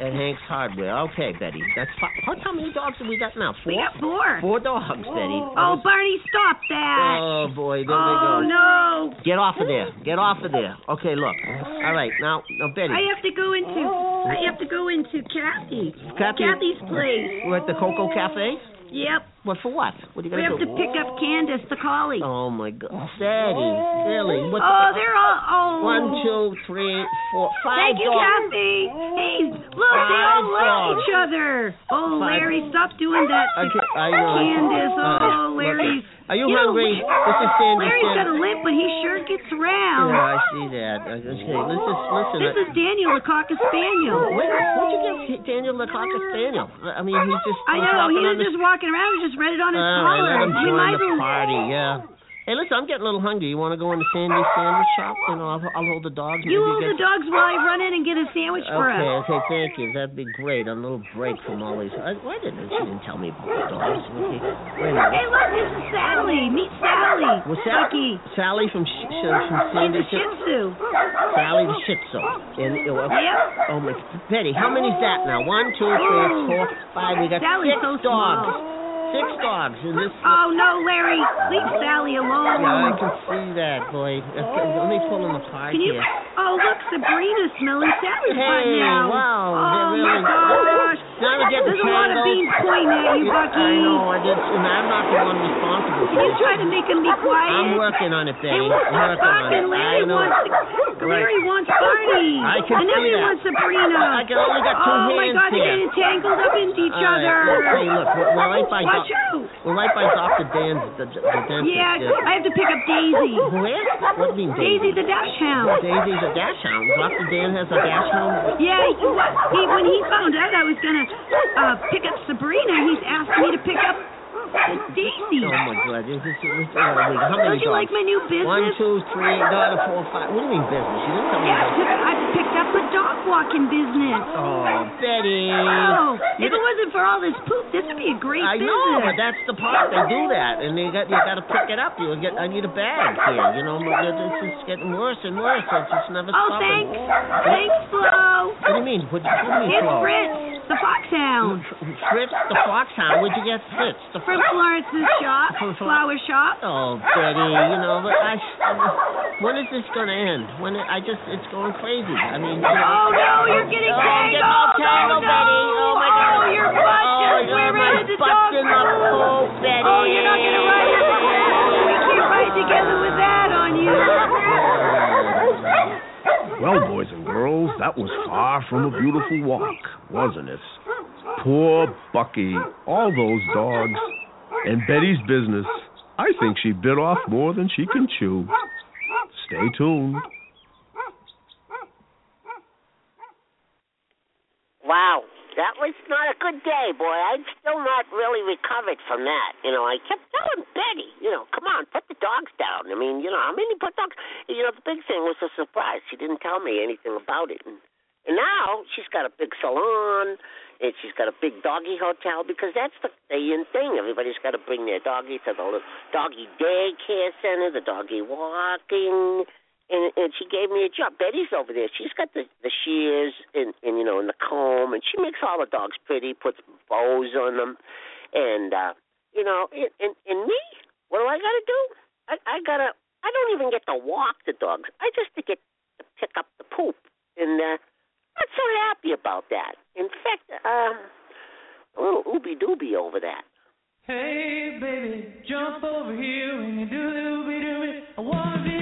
at 0.00 0.12
Hank's 0.12 0.42
Hardware. 0.46 0.98
Okay, 1.10 1.32
Betty, 1.38 1.62
that's 1.74 1.90
fine. 2.00 2.14
How, 2.24 2.34
how 2.42 2.52
many 2.52 2.72
dogs 2.72 2.96
have 2.98 3.08
we 3.08 3.18
got 3.18 3.36
now? 3.36 3.54
Four. 3.64 3.72
We 3.72 3.76
got 3.76 3.94
four. 4.00 4.26
Four 4.40 4.60
dogs, 4.60 5.02
Betty. 5.02 5.40
Oh. 5.42 5.54
oh, 5.58 5.74
Barney, 5.82 6.16
stop 6.30 6.58
that. 6.70 7.18
Oh 7.20 7.46
boy, 7.54 7.82
there 7.84 7.96
oh, 7.96 8.06
we 8.06 8.14
go. 8.18 8.30
Oh 8.30 8.40
no. 8.46 9.22
Get 9.24 9.38
off 9.38 9.56
of 9.60 9.66
there. 9.66 9.90
Get 10.04 10.18
off 10.18 10.38
of 10.42 10.52
there. 10.52 10.76
Okay, 10.88 11.14
look. 11.18 11.36
All 11.84 11.94
right, 11.94 12.12
now, 12.20 12.42
now, 12.58 12.68
Betty. 12.74 12.94
I 12.94 13.02
have 13.10 13.22
to 13.22 13.32
go 13.34 13.52
into. 13.52 13.82
I 13.82 14.36
have 14.46 14.58
to 14.58 14.66
go 14.66 14.88
into 14.88 15.22
Kathy. 15.28 15.94
Kathy- 16.16 16.46
Kathy's 16.46 16.80
place. 16.86 17.46
We're 17.46 17.58
at 17.58 17.66
the 17.66 17.74
Coco 17.74 18.08
Cafe. 18.14 18.77
Yep. 18.90 19.20
What 19.44 19.56
for? 19.62 19.72
What? 19.72 19.94
What 20.12 20.24
are 20.24 20.28
you 20.28 20.34
We 20.34 20.42
gonna 20.42 20.56
do? 20.56 20.56
We 20.56 20.60
have 20.60 20.68
to 20.68 20.68
do? 20.68 20.76
pick 20.76 20.92
up 20.98 21.08
Candace, 21.20 21.64
the 21.70 21.76
collie. 21.80 22.20
Oh 22.24 22.50
my 22.50 22.70
God, 22.72 22.90
oh, 22.92 23.08
Betty, 23.16 23.68
really? 24.10 24.48
What 24.52 24.60
Oh, 24.60 24.90
they're 24.92 25.16
all. 25.16 25.38
Oh. 25.48 25.84
One, 25.84 26.04
two, 26.24 26.56
three, 26.66 26.98
four, 27.32 27.48
five 27.64 27.94
Thank 27.94 28.00
you, 28.02 28.10
dogs. 28.10 28.24
Kathy. 28.50 28.74
Hey, 28.92 29.38
look, 29.72 29.94
they 30.10 30.20
all 30.20 30.42
Five 30.42 30.58
like 30.58 31.00
each 31.00 31.12
other. 31.14 31.48
Oh, 31.92 32.18
Five- 32.20 32.28
Larry, 32.42 32.60
stop 32.72 32.90
doing 32.98 33.24
that. 33.28 33.46
to 33.56 33.68
Okay, 33.72 33.86
I 33.96 34.08
know. 34.10 34.36
Candace. 34.42 34.96
All 34.98 35.16
right, 35.16 35.36
Oh, 35.38 35.47
look, 35.66 36.30
Are 36.30 36.36
you, 36.38 36.46
know, 36.46 36.70
hungry? 36.70 37.02
This 37.02 37.38
is 37.42 37.50
Sandy. 37.58 37.88
Larry's 37.88 38.14
got 38.14 38.28
a 38.30 38.36
limp, 38.36 38.60
but 38.62 38.74
he 38.76 38.86
sure 39.02 39.18
gets 39.26 39.48
around. 39.50 40.12
Yeah, 40.12 40.34
I 40.34 40.36
see 40.52 40.66
that. 40.76 40.98
Okay, 41.08 41.34
listen, 41.34 41.96
listen. 42.12 42.38
This 42.44 42.56
is 42.62 42.68
Daniel, 42.76 43.16
the 43.16 43.24
Cocker 43.24 43.56
Spaniel. 43.56 44.36
Where, 44.36 44.52
where'd 44.52 44.92
you 44.92 45.34
get 45.34 45.40
Daniel 45.48 45.74
the 45.80 45.88
Cocker 45.88 46.20
Spaniel? 46.30 46.68
I 46.84 47.00
mean, 47.00 47.16
he's 47.16 47.42
just. 47.48 47.60
I 47.66 47.80
know, 47.80 48.12
he 48.12 48.20
was 48.20 48.38
just 48.44 48.58
walking 48.60 48.92
around, 48.92 49.10
he 49.18 49.32
just 49.32 49.38
read 49.40 49.56
it 49.56 49.62
on 49.62 49.72
his 49.72 49.80
uh, 49.80 50.04
right, 50.04 50.20
collar. 50.20 50.36
him 50.44 50.50
we 50.52 50.70
might 50.74 50.98
the 51.00 51.16
party, 51.16 51.60
yeah. 51.72 52.17
Hey, 52.48 52.56
listen, 52.56 52.80
I'm 52.80 52.88
getting 52.88 53.04
a 53.04 53.08
little 53.12 53.20
hungry. 53.20 53.52
You 53.52 53.60
want 53.60 53.76
to 53.76 53.80
go 53.80 53.92
in 53.92 54.00
the 54.00 54.08
Sandy 54.08 54.40
sandwich 54.56 54.88
shop? 54.96 55.20
You 55.28 55.36
know, 55.36 55.52
I'll, 55.52 55.60
I'll 55.76 55.84
hold 55.84 56.00
the 56.00 56.08
dogs. 56.08 56.48
You 56.48 56.64
hold 56.64 56.80
the 56.80 56.96
dogs 56.96 57.28
while 57.28 57.44
I 57.44 57.60
run 57.60 57.84
in 57.84 57.92
and 57.92 58.08
get 58.08 58.16
a 58.16 58.24
sandwich 58.32 58.64
for 58.64 58.88
us. 58.88 59.04
okay, 59.28 59.36
thank 59.52 59.76
you. 59.76 59.92
That'd 59.92 60.16
be 60.16 60.24
great. 60.32 60.64
A 60.64 60.72
little 60.72 61.04
break 61.12 61.36
from 61.44 61.60
all 61.60 61.76
these. 61.76 61.92
I, 61.92 62.16
why 62.24 62.40
didn't 62.40 62.72
she 62.72 62.80
didn't 62.88 63.04
tell 63.04 63.20
me 63.20 63.28
about 63.36 63.52
the 63.52 63.68
dogs? 63.68 64.00
Okay, 64.00 64.40
wait 64.80 64.88
a 64.88 64.96
minute. 64.96 65.12
Hey, 65.12 65.28
look, 65.28 65.48
this 65.60 65.68
is 65.76 65.84
Sally. 65.92 66.40
Meet 66.48 66.72
Sally. 66.80 67.36
That? 67.68 67.92
Bucky. 67.92 68.16
Sally 68.32 68.66
from 68.72 68.88
Sh- 68.88 69.12
Sh- 69.12 69.28
from 69.28 69.60
She's 69.68 69.68
Sandy. 69.76 70.00
a 70.00 70.04
Shih 70.08 70.24
Tzu. 70.40 70.60
Sally 71.36 71.64
the 71.68 71.76
Shih 71.84 72.00
Tzu. 72.00 72.20
And, 72.64 72.72
uh, 72.88 73.12
Yep. 73.12 73.76
Oh 73.76 73.80
my, 73.84 73.92
Betty, 74.32 74.56
how 74.56 74.72
many's 74.72 74.96
that 75.04 75.20
now? 75.28 75.44
One, 75.44 75.68
two, 75.76 75.84
three, 75.84 76.24
four, 76.48 76.64
five. 76.96 77.20
We 77.20 77.28
got 77.28 77.44
Sally's 77.44 77.76
six 77.76 77.84
so 77.84 78.08
dogs. 78.08 78.56
small. 78.56 78.87
Six 79.08 79.26
dogs 79.40 79.78
in 79.84 79.96
this. 79.96 80.12
Oh, 80.24 80.52
no, 80.52 80.84
Larry. 80.84 81.20
Leave 81.48 81.68
Sally 81.80 82.16
alone. 82.20 82.60
Yeah, 82.60 82.88
I 82.88 82.92
can 82.98 83.12
see 83.24 83.46
that, 83.56 83.80
boy. 83.90 84.20
Let 84.36 84.88
me 84.92 84.98
pull 85.08 85.24
them 85.24 85.36
apart 85.40 85.72
Can 85.72 85.80
you? 85.80 85.96
here. 85.96 86.04
Oh, 86.36 86.54
look, 86.60 86.78
Sabrina's 86.92 87.52
smelling 87.58 87.90
Sally's 88.04 88.36
butt 88.36 88.64
now. 88.78 89.08
wow, 89.08 89.48
Oh 89.56 89.96
really- 89.96 90.22
my 90.22 90.28
gosh. 90.28 91.02
Now 91.18 91.34
we're 91.34 91.50
getting 91.50 91.66
There's 91.74 91.82
a 91.82 91.90
lot 91.90 92.08
of 92.10 92.18
tangled. 92.18 92.30
beans 92.30 92.52
pointing 92.62 92.94
at 92.94 93.18
you, 93.18 93.26
Yeah, 93.26 93.34
Bucky. 93.34 93.58
I 93.58 93.74
know, 93.82 94.06
I 94.14 94.18
did, 94.22 94.38
and 94.38 94.62
I'm 94.64 94.86
not 94.86 95.02
the 95.10 95.18
one 95.18 95.38
responsible 95.42 96.06
Can 96.08 96.14
for 96.14 96.22
you 96.22 96.34
try 96.38 96.54
to 96.62 96.66
make 96.70 96.86
him 96.86 97.00
be 97.02 97.12
quiet? 97.18 97.50
I'm 97.58 97.70
working 97.74 98.10
on 98.14 98.24
it, 98.30 98.38
look, 98.38 98.46
I'm 98.46 99.18
working 99.18 99.26
on 99.26 99.50
it. 99.50 99.66
Larry 99.66 99.98
I 99.98 100.06
know. 100.06 100.14
wants 100.14 100.98
Larry 100.98 101.38
wants 101.46 101.70
Barney. 101.70 102.42
I 102.42 102.58
can 102.66 102.74
and 102.82 102.90
see 102.90 102.94
everyone 102.94 103.18
that. 103.18 103.26
wants 103.30 103.42
Sabrina. 103.46 103.98
I 103.98 104.22
can 104.26 104.36
only 104.38 104.62
got 104.66 104.76
two 104.82 104.90
oh 104.94 105.14
my 105.14 105.26
hands 105.30 105.38
God, 105.38 105.50
they're 105.54 105.62
here. 105.62 105.74
getting 105.78 105.90
tangled 105.94 106.38
up 106.42 106.54
into 106.58 106.80
each 106.86 106.94
All 106.98 107.02
right, 107.02 107.22
other. 107.22 107.38
look, 107.50 107.66
hey, 107.70 107.86
look, 107.86 108.08
we're, 108.18 108.50
right 108.50 108.66
by 108.70 108.82
Watch 108.82 109.06
Doc- 109.06 109.22
out. 109.30 109.42
We're 109.66 109.78
right 109.78 109.94
by 109.94 110.04
Dr. 110.10 110.46
Dan's, 110.54 110.82
the, 110.98 111.06
the 111.06 111.40
dentist. 111.46 111.70
Yeah, 111.70 112.02
I 112.26 112.30
have 112.38 112.44
to 112.46 112.52
pick 112.54 112.66
up 112.70 112.80
Daisy. 112.86 113.30
Where? 113.58 113.86
What 114.18 114.34
do 114.34 114.42
you 114.42 114.50
mean 114.50 114.50
Daisy 114.58 114.90
Daisy? 114.94 115.02
the 115.02 115.06
dachshund. 115.06 115.66
Daisy's 115.82 116.22
a 116.22 116.30
dash 116.34 116.60
hound. 116.66 116.84
Dr. 116.98 117.24
Dan 117.30 117.50
has 117.58 117.66
a 117.70 117.78
dachshund. 117.78 118.58
Yeah, 118.62 118.78
he, 118.90 118.94
he, 118.98 119.60
when 119.70 119.84
he 119.86 119.98
found 120.10 120.34
out 120.38 120.50
I 120.54 120.62
was 120.66 120.78
gonna 120.82 121.06
uh, 121.12 121.74
pick 121.90 122.04
up 122.06 122.16
Sabrina, 122.26 122.74
he's 122.92 123.02
asked 123.06 123.32
me 123.40 123.48
to 123.56 123.60
pick 123.64 123.80
up 123.82 123.96
Daisy. 124.96 125.44
Oh 125.44 125.52
my 125.52 125.76
God! 125.84 126.08
This 126.08 126.20
is, 126.24 126.36
this 126.40 126.40
is, 126.40 126.68
uh, 126.72 126.80
how 126.80 127.36
many 127.36 127.60
Don't 127.60 127.60
you 127.60 127.68
dogs? 127.68 127.84
like 127.84 127.90
my 127.92 128.00
new 128.00 128.16
business? 128.32 128.48
One, 128.48 128.64
two, 128.80 129.00
three, 129.12 129.36
no, 129.36 129.76
four, 129.88 130.00
five. 130.08 130.32
What 130.32 130.40
do 130.40 130.48
you 130.48 130.56
mean 130.56 130.64
business? 130.72 131.00
You 131.04 131.12
didn't 131.20 131.28
tell 131.28 131.40
me. 131.44 131.48
Yeah, 131.52 131.60
I, 131.60 131.68
took, 131.76 131.88
I 131.88 132.12
picked 132.32 132.56
up 132.56 132.70
a 132.72 132.82
dog 132.96 133.16
walking 133.28 133.66
business. 133.68 134.20
Oh, 134.40 134.88
Betty. 135.04 135.52
Oh, 135.52 136.16
if 136.40 136.48
it 136.48 136.60
wasn't 136.64 136.90
for 136.96 137.02
all 137.04 137.20
this 137.20 137.36
poop, 137.44 137.68
this 137.76 137.84
would 137.92 138.00
be 138.00 138.08
a 138.08 138.16
great 138.16 138.40
thing. 138.40 138.48
I 138.48 138.56
business. 138.56 138.72
know, 138.72 139.04
but 139.04 139.16
that's 139.20 139.40
the 139.44 139.56
part. 139.58 139.92
They 139.92 140.00
do 140.08 140.22
that, 140.32 140.64
and 140.64 140.72
they 140.72 140.88
got 140.96 141.12
you 141.12 141.18
got 141.28 141.36
to 141.36 141.44
pick 141.44 141.68
it 141.68 141.76
up. 141.80 142.00
You 142.00 142.16
get. 142.16 142.32
I 142.40 142.48
need 142.48 142.64
a 142.64 142.72
bag 142.72 143.20
here. 143.28 143.52
You 143.60 143.64
know, 143.68 143.76
this 143.84 144.48
is 144.48 144.64
getting 144.64 144.96
worse 144.96 145.20
and 145.28 145.36
worse. 145.36 145.60
It's 145.66 145.90
just 145.92 146.08
never 146.08 146.32
Oh, 146.32 146.56
stopping. 146.56 146.88
thanks. 146.88 147.44
Thanks, 147.44 147.78
Flo. 147.92 148.54
What 148.64 148.64
do 148.64 148.80
you 148.80 148.86
mean? 148.86 149.02
What, 149.12 149.20
what 149.20 149.28
do 149.28 149.66
you 149.66 149.76
mean, 149.76 149.82
Flo? 149.84 149.92
It's? 149.92 150.00
Fritz, 150.00 150.57
the 150.68 150.76
foxhound. 150.78 151.64
Fritz 152.12 152.32
the 152.52 152.56
foxhound. 152.68 153.20
Where'd 153.24 153.32
you 153.36 153.44
get 153.48 153.60
Fritz? 153.72 153.98
The 154.12 154.20
From 154.22 154.38
Florence's 154.52 155.08
shop, 155.24 155.56
flower 155.80 156.16
shop. 156.28 156.60
Oh, 156.62 157.00
Betty, 157.00 157.40
you 157.40 157.78
know, 157.80 158.04
but 158.04 158.12
I. 158.14 158.36
When 159.40 159.56
is 159.56 159.66
this 159.72 159.86
gonna 159.96 160.12
end? 160.12 160.44
When 160.60 160.74
it, 160.76 160.84
I 160.84 161.00
just, 161.00 161.22
it's 161.32 161.46
going 161.54 161.72
crazy. 161.80 162.12
I 162.12 162.36
mean. 162.38 162.60
You 162.60 162.68
know, 162.68 162.74
Oh, 162.74 163.08
no, 163.14 163.48
you're 163.48 163.64
oh, 163.64 163.72
getting 163.72 163.94
oh, 163.94 164.02
I'm 164.02 164.28
getting 164.34 164.44
all 164.44 164.74
tangled. 164.76 165.22
tangled, 165.22 165.24
Oh, 165.24 165.30
no. 165.30 165.32
Betty. 165.32 165.58
Oh 165.78 165.94
my 165.96 166.10
God. 166.10 166.36
Oh, 166.38 166.52
your 166.52 166.68
butt 166.74 167.02
Oh, 167.06 167.22
just 167.38 167.48
yeah, 167.48 167.54
went 167.54 167.72
my 167.72 167.88
right 167.88 168.02
into 168.02 168.16
butt's 168.18 168.34
dog 168.34 168.52
in 168.58 168.66
the 168.66 168.82
poop, 169.08 169.48
Betty. 169.62 169.86
Oh, 169.88 170.02
you're 170.04 170.26
not 170.26 170.38
gonna 170.42 170.62
ride 170.68 170.90
it. 170.90 171.00
We 171.00 171.94
can't 172.02 172.28
ride 172.28 172.52
together 172.58 172.96
with 173.00 173.16
that 173.16 173.48
on 173.56 173.70
you. 173.78 173.94
Well, 176.58 176.80
boys 176.90 177.06
and 177.14 177.17
that 177.78 177.96
was 177.96 178.10
far 178.26 178.64
from 178.68 178.92
a 178.92 179.00
beautiful 179.00 179.42
walk, 179.42 179.76
wasn't 180.10 180.48
it? 180.48 180.60
Poor 181.42 181.86
Bucky, 182.12 182.54
all 182.86 183.10
those 183.10 183.40
dogs, 183.54 183.98
and 184.66 184.82
Betty's 184.86 185.18
business. 185.26 185.66
I 186.18 186.26
think 186.40 186.58
she 186.62 186.72
bit 186.72 186.98
off 186.98 187.18
more 187.28 187.54
than 187.54 187.68
she 187.74 187.86
can 187.86 188.08
chew. 188.18 188.46
Stay 189.46 189.66
tuned. 189.78 190.16
Wow, 194.84 195.22
that 195.58 195.74
was 195.82 195.90
not 196.06 196.30
a 196.30 196.38
good 196.38 196.62
day, 196.62 196.94
boy. 196.94 197.18
I'm 197.34 197.42
still 197.58 197.82
not 197.82 198.06
really 198.14 198.46
recovered 198.46 199.02
from 199.10 199.26
that. 199.26 199.58
You 199.66 199.74
know, 199.74 199.82
I 199.82 199.98
kept 200.06 200.22
telling 200.30 200.62
Betty, 200.70 201.10
you 201.18 201.34
know, 201.34 201.50
come 201.50 201.66
on, 201.66 201.90
put 201.90 202.06
the 202.06 202.14
dogs 202.22 202.54
down. 202.62 202.86
I 202.86 202.94
mean, 202.94 203.18
you 203.18 203.28
know, 203.28 203.42
how 203.42 203.50
many 203.50 203.74
put 203.82 203.98
dogs? 203.98 204.14
You 204.46 204.62
know, 204.62 204.70
the 204.70 204.86
big 204.86 205.02
thing 205.10 205.26
was 205.26 205.34
a 205.42 205.50
surprise. 205.58 206.06
She 206.06 206.14
didn't 206.14 206.38
tell 206.38 206.62
me 206.62 206.78
anything 206.78 207.18
about 207.18 207.50
it, 207.50 207.58
and 207.66 207.82
and 208.30 208.38
now 208.38 208.86
she's 208.94 209.08
got 209.10 209.26
a 209.26 209.32
big 209.34 209.50
salon, 209.58 210.38
and 210.78 210.92
she's 211.02 211.16
got 211.18 211.26
a 211.26 211.36
big 211.42 211.58
doggy 211.66 211.98
hotel 211.98 212.46
because 212.46 212.70
that's 212.78 212.94
the 213.02 213.10
the 213.26 213.42
in 213.50 213.66
thing. 213.74 213.98
Everybody's 213.98 214.38
got 214.38 214.54
to 214.54 214.62
bring 214.62 214.86
their 214.86 215.02
doggy 215.02 215.42
to 215.42 215.50
the 215.58 215.64
little 215.64 215.82
doggy 216.14 216.46
daycare 216.62 217.34
center, 217.42 217.74
the 217.74 217.82
doggy 217.82 218.22
walking. 218.22 219.42
And 219.90 220.12
and 220.16 220.32
she 220.36 220.44
gave 220.48 220.70
me 220.70 220.84
a 220.84 220.92
job. 220.92 221.16
Betty's 221.18 221.52
over 221.56 221.72
there. 221.72 221.88
She's 221.96 222.12
got 222.16 222.32
the 222.34 222.44
the 222.62 222.70
shears 222.84 223.32
and 223.54 223.72
and 223.82 223.96
you 223.96 224.04
know 224.04 224.20
and 224.20 224.28
the 224.28 224.36
comb, 224.36 224.92
and 224.92 225.02
she 225.02 225.20
makes 225.20 225.40
all 225.42 225.58
the 225.60 225.70
dogs 225.70 225.96
pretty. 226.04 226.34
Puts 226.34 226.58
bows 226.88 227.32
on 227.36 227.56
them, 227.56 227.76
and 228.34 228.72
uh, 228.72 228.92
you 229.32 229.44
know, 229.44 229.68
and, 229.72 229.90
and 230.00 230.12
and 230.28 230.38
me, 230.46 230.60
what 231.08 231.20
do 231.20 231.26
I 231.26 231.38
got 231.40 231.54
to 231.56 231.64
do? 231.66 231.80
I 232.28 232.34
I 232.46 232.56
gotta. 232.64 232.90
I 233.24 233.32
don't 233.34 233.58
even 233.58 233.70
get 233.70 233.82
to 233.86 233.98
walk 233.98 234.36
the 234.46 234.52
dogs. 234.52 234.88
I 235.00 235.10
just 235.16 235.34
to 235.34 235.42
get 235.42 235.58
to 235.98 236.04
pick 236.20 236.30
up 236.38 236.46
the 236.58 236.64
poop, 236.64 236.96
and 237.36 237.60
uh, 237.60 237.76
not 238.36 238.48
so 238.54 238.64
happy 238.86 239.12
about 239.12 239.44
that. 239.50 239.74
In 239.96 240.08
fact, 240.22 240.46
uh, 240.64 240.94
a 241.96 242.00
little 242.00 242.22
ooby 242.24 242.54
dooby 242.54 242.94
over 242.94 243.18
that. 243.20 243.42
Hey, 244.02 244.78
baby, 244.80 245.34
jump 245.48 245.82
over 245.84 246.14
here 246.14 246.56
when 246.56 246.78
you 246.78 246.86
do 246.86 247.10
the 247.10 247.18
ooby 247.18 247.60
dooby. 247.60 248.00
I 248.16 248.20
wanna 248.20 248.64
be 248.64 248.77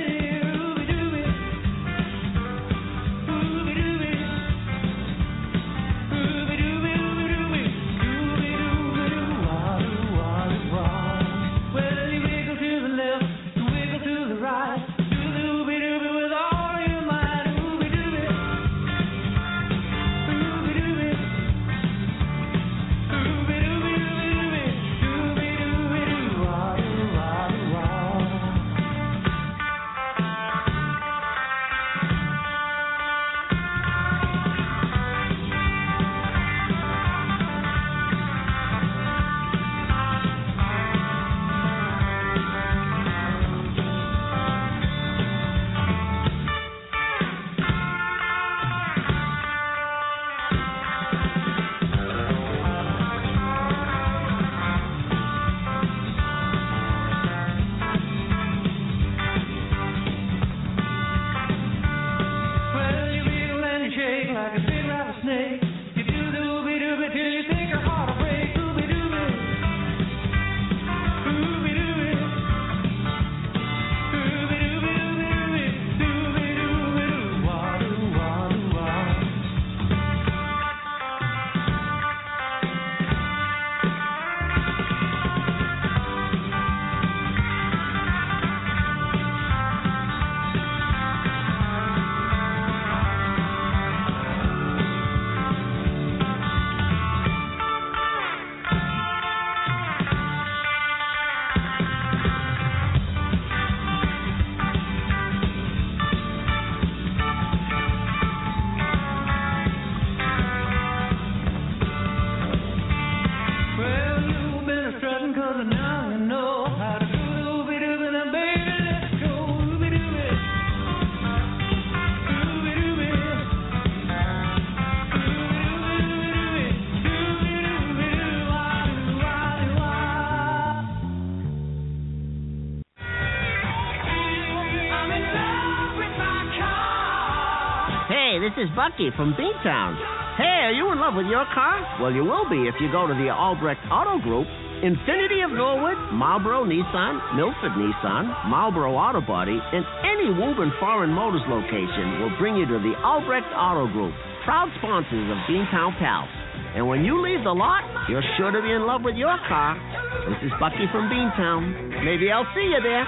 is 138.66 138.74
Bucky 138.74 139.14
from 139.14 139.34
Beantown. 139.38 139.94
Hey, 140.34 140.66
are 140.66 140.74
you 140.74 140.90
in 140.90 140.98
love 140.98 141.14
with 141.14 141.30
your 141.30 141.46
car? 141.54 141.78
Well, 142.02 142.10
you 142.10 142.26
will 142.26 142.50
be 142.50 142.66
if 142.66 142.74
you 142.82 142.90
go 142.90 143.06
to 143.06 143.14
the 143.14 143.30
Albrecht 143.30 143.80
Auto 143.90 144.18
Group. 144.18 144.46
Infiniti 144.82 145.40
of 145.40 145.54
Norwood, 145.56 145.96
Marlboro 146.12 146.66
Nissan, 146.66 147.16
Milford 147.32 147.72
Nissan, 147.78 148.28
Marlboro 148.50 148.92
Auto 148.92 149.24
Body, 149.24 149.56
and 149.56 149.86
any 150.04 150.28
Woburn 150.36 150.72
Foreign 150.78 151.08
Motors 151.10 151.40
location 151.48 152.20
will 152.20 152.34
bring 152.36 152.56
you 152.56 152.66
to 152.66 152.76
the 152.82 152.92
Albrecht 153.00 153.48
Auto 153.56 153.88
Group, 153.88 154.12
proud 154.44 154.68
sponsors 154.76 155.26
of 155.30 155.38
Beantown 155.48 155.96
Pals. 155.96 156.28
And 156.76 156.84
when 156.86 157.04
you 157.08 157.16
leave 157.22 157.40
the 157.40 157.56
lot, 157.56 157.88
you're 158.10 158.26
sure 158.36 158.50
to 158.52 158.60
be 158.60 158.68
in 158.68 158.84
love 158.84 159.00
with 159.00 159.16
your 159.16 159.38
car. 159.48 159.80
This 160.28 160.44
is 160.44 160.52
Bucky 160.60 160.84
from 160.92 161.08
Beantown. 161.08 162.04
Maybe 162.04 162.28
I'll 162.28 162.48
see 162.52 162.68
you 162.68 162.82
there. 162.84 163.06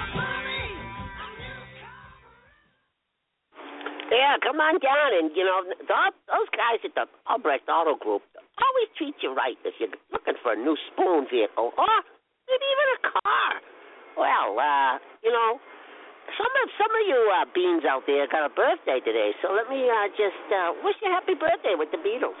Yeah, 4.19 4.35
come 4.43 4.59
on 4.59 4.83
down, 4.83 5.15
and 5.15 5.31
you 5.31 5.47
know 5.47 5.63
those 5.63 6.49
guys 6.51 6.83
at 6.83 6.91
the 6.91 7.07
Albrecht 7.23 7.71
Auto 7.71 7.95
Group 7.95 8.19
always 8.59 8.91
treat 8.99 9.15
you 9.23 9.31
right 9.31 9.55
if 9.63 9.79
you're 9.79 9.95
looking 10.11 10.35
for 10.43 10.51
a 10.51 10.59
new 10.59 10.75
spoon 10.91 11.23
vehicle 11.31 11.71
or 11.79 11.95
maybe 12.43 12.65
even 12.67 12.87
a 12.99 13.01
car. 13.15 13.49
Well, 14.19 14.59
uh, 14.59 14.99
you 15.23 15.31
know, 15.31 15.63
some 16.35 16.51
of 16.51 16.65
some 16.75 16.91
of 16.91 17.03
you 17.07 17.19
uh, 17.31 17.47
beans 17.55 17.87
out 17.87 18.03
there 18.11 18.27
got 18.27 18.43
a 18.43 18.51
birthday 18.51 18.99
today, 18.99 19.31
so 19.39 19.55
let 19.55 19.71
me 19.71 19.87
uh, 19.87 20.11
just 20.19 20.43
uh, 20.51 20.75
wish 20.83 20.99
you 20.99 21.07
a 21.07 21.15
happy 21.15 21.39
birthday 21.39 21.79
with 21.79 21.87
the 21.95 22.01
Beatles. 22.03 22.35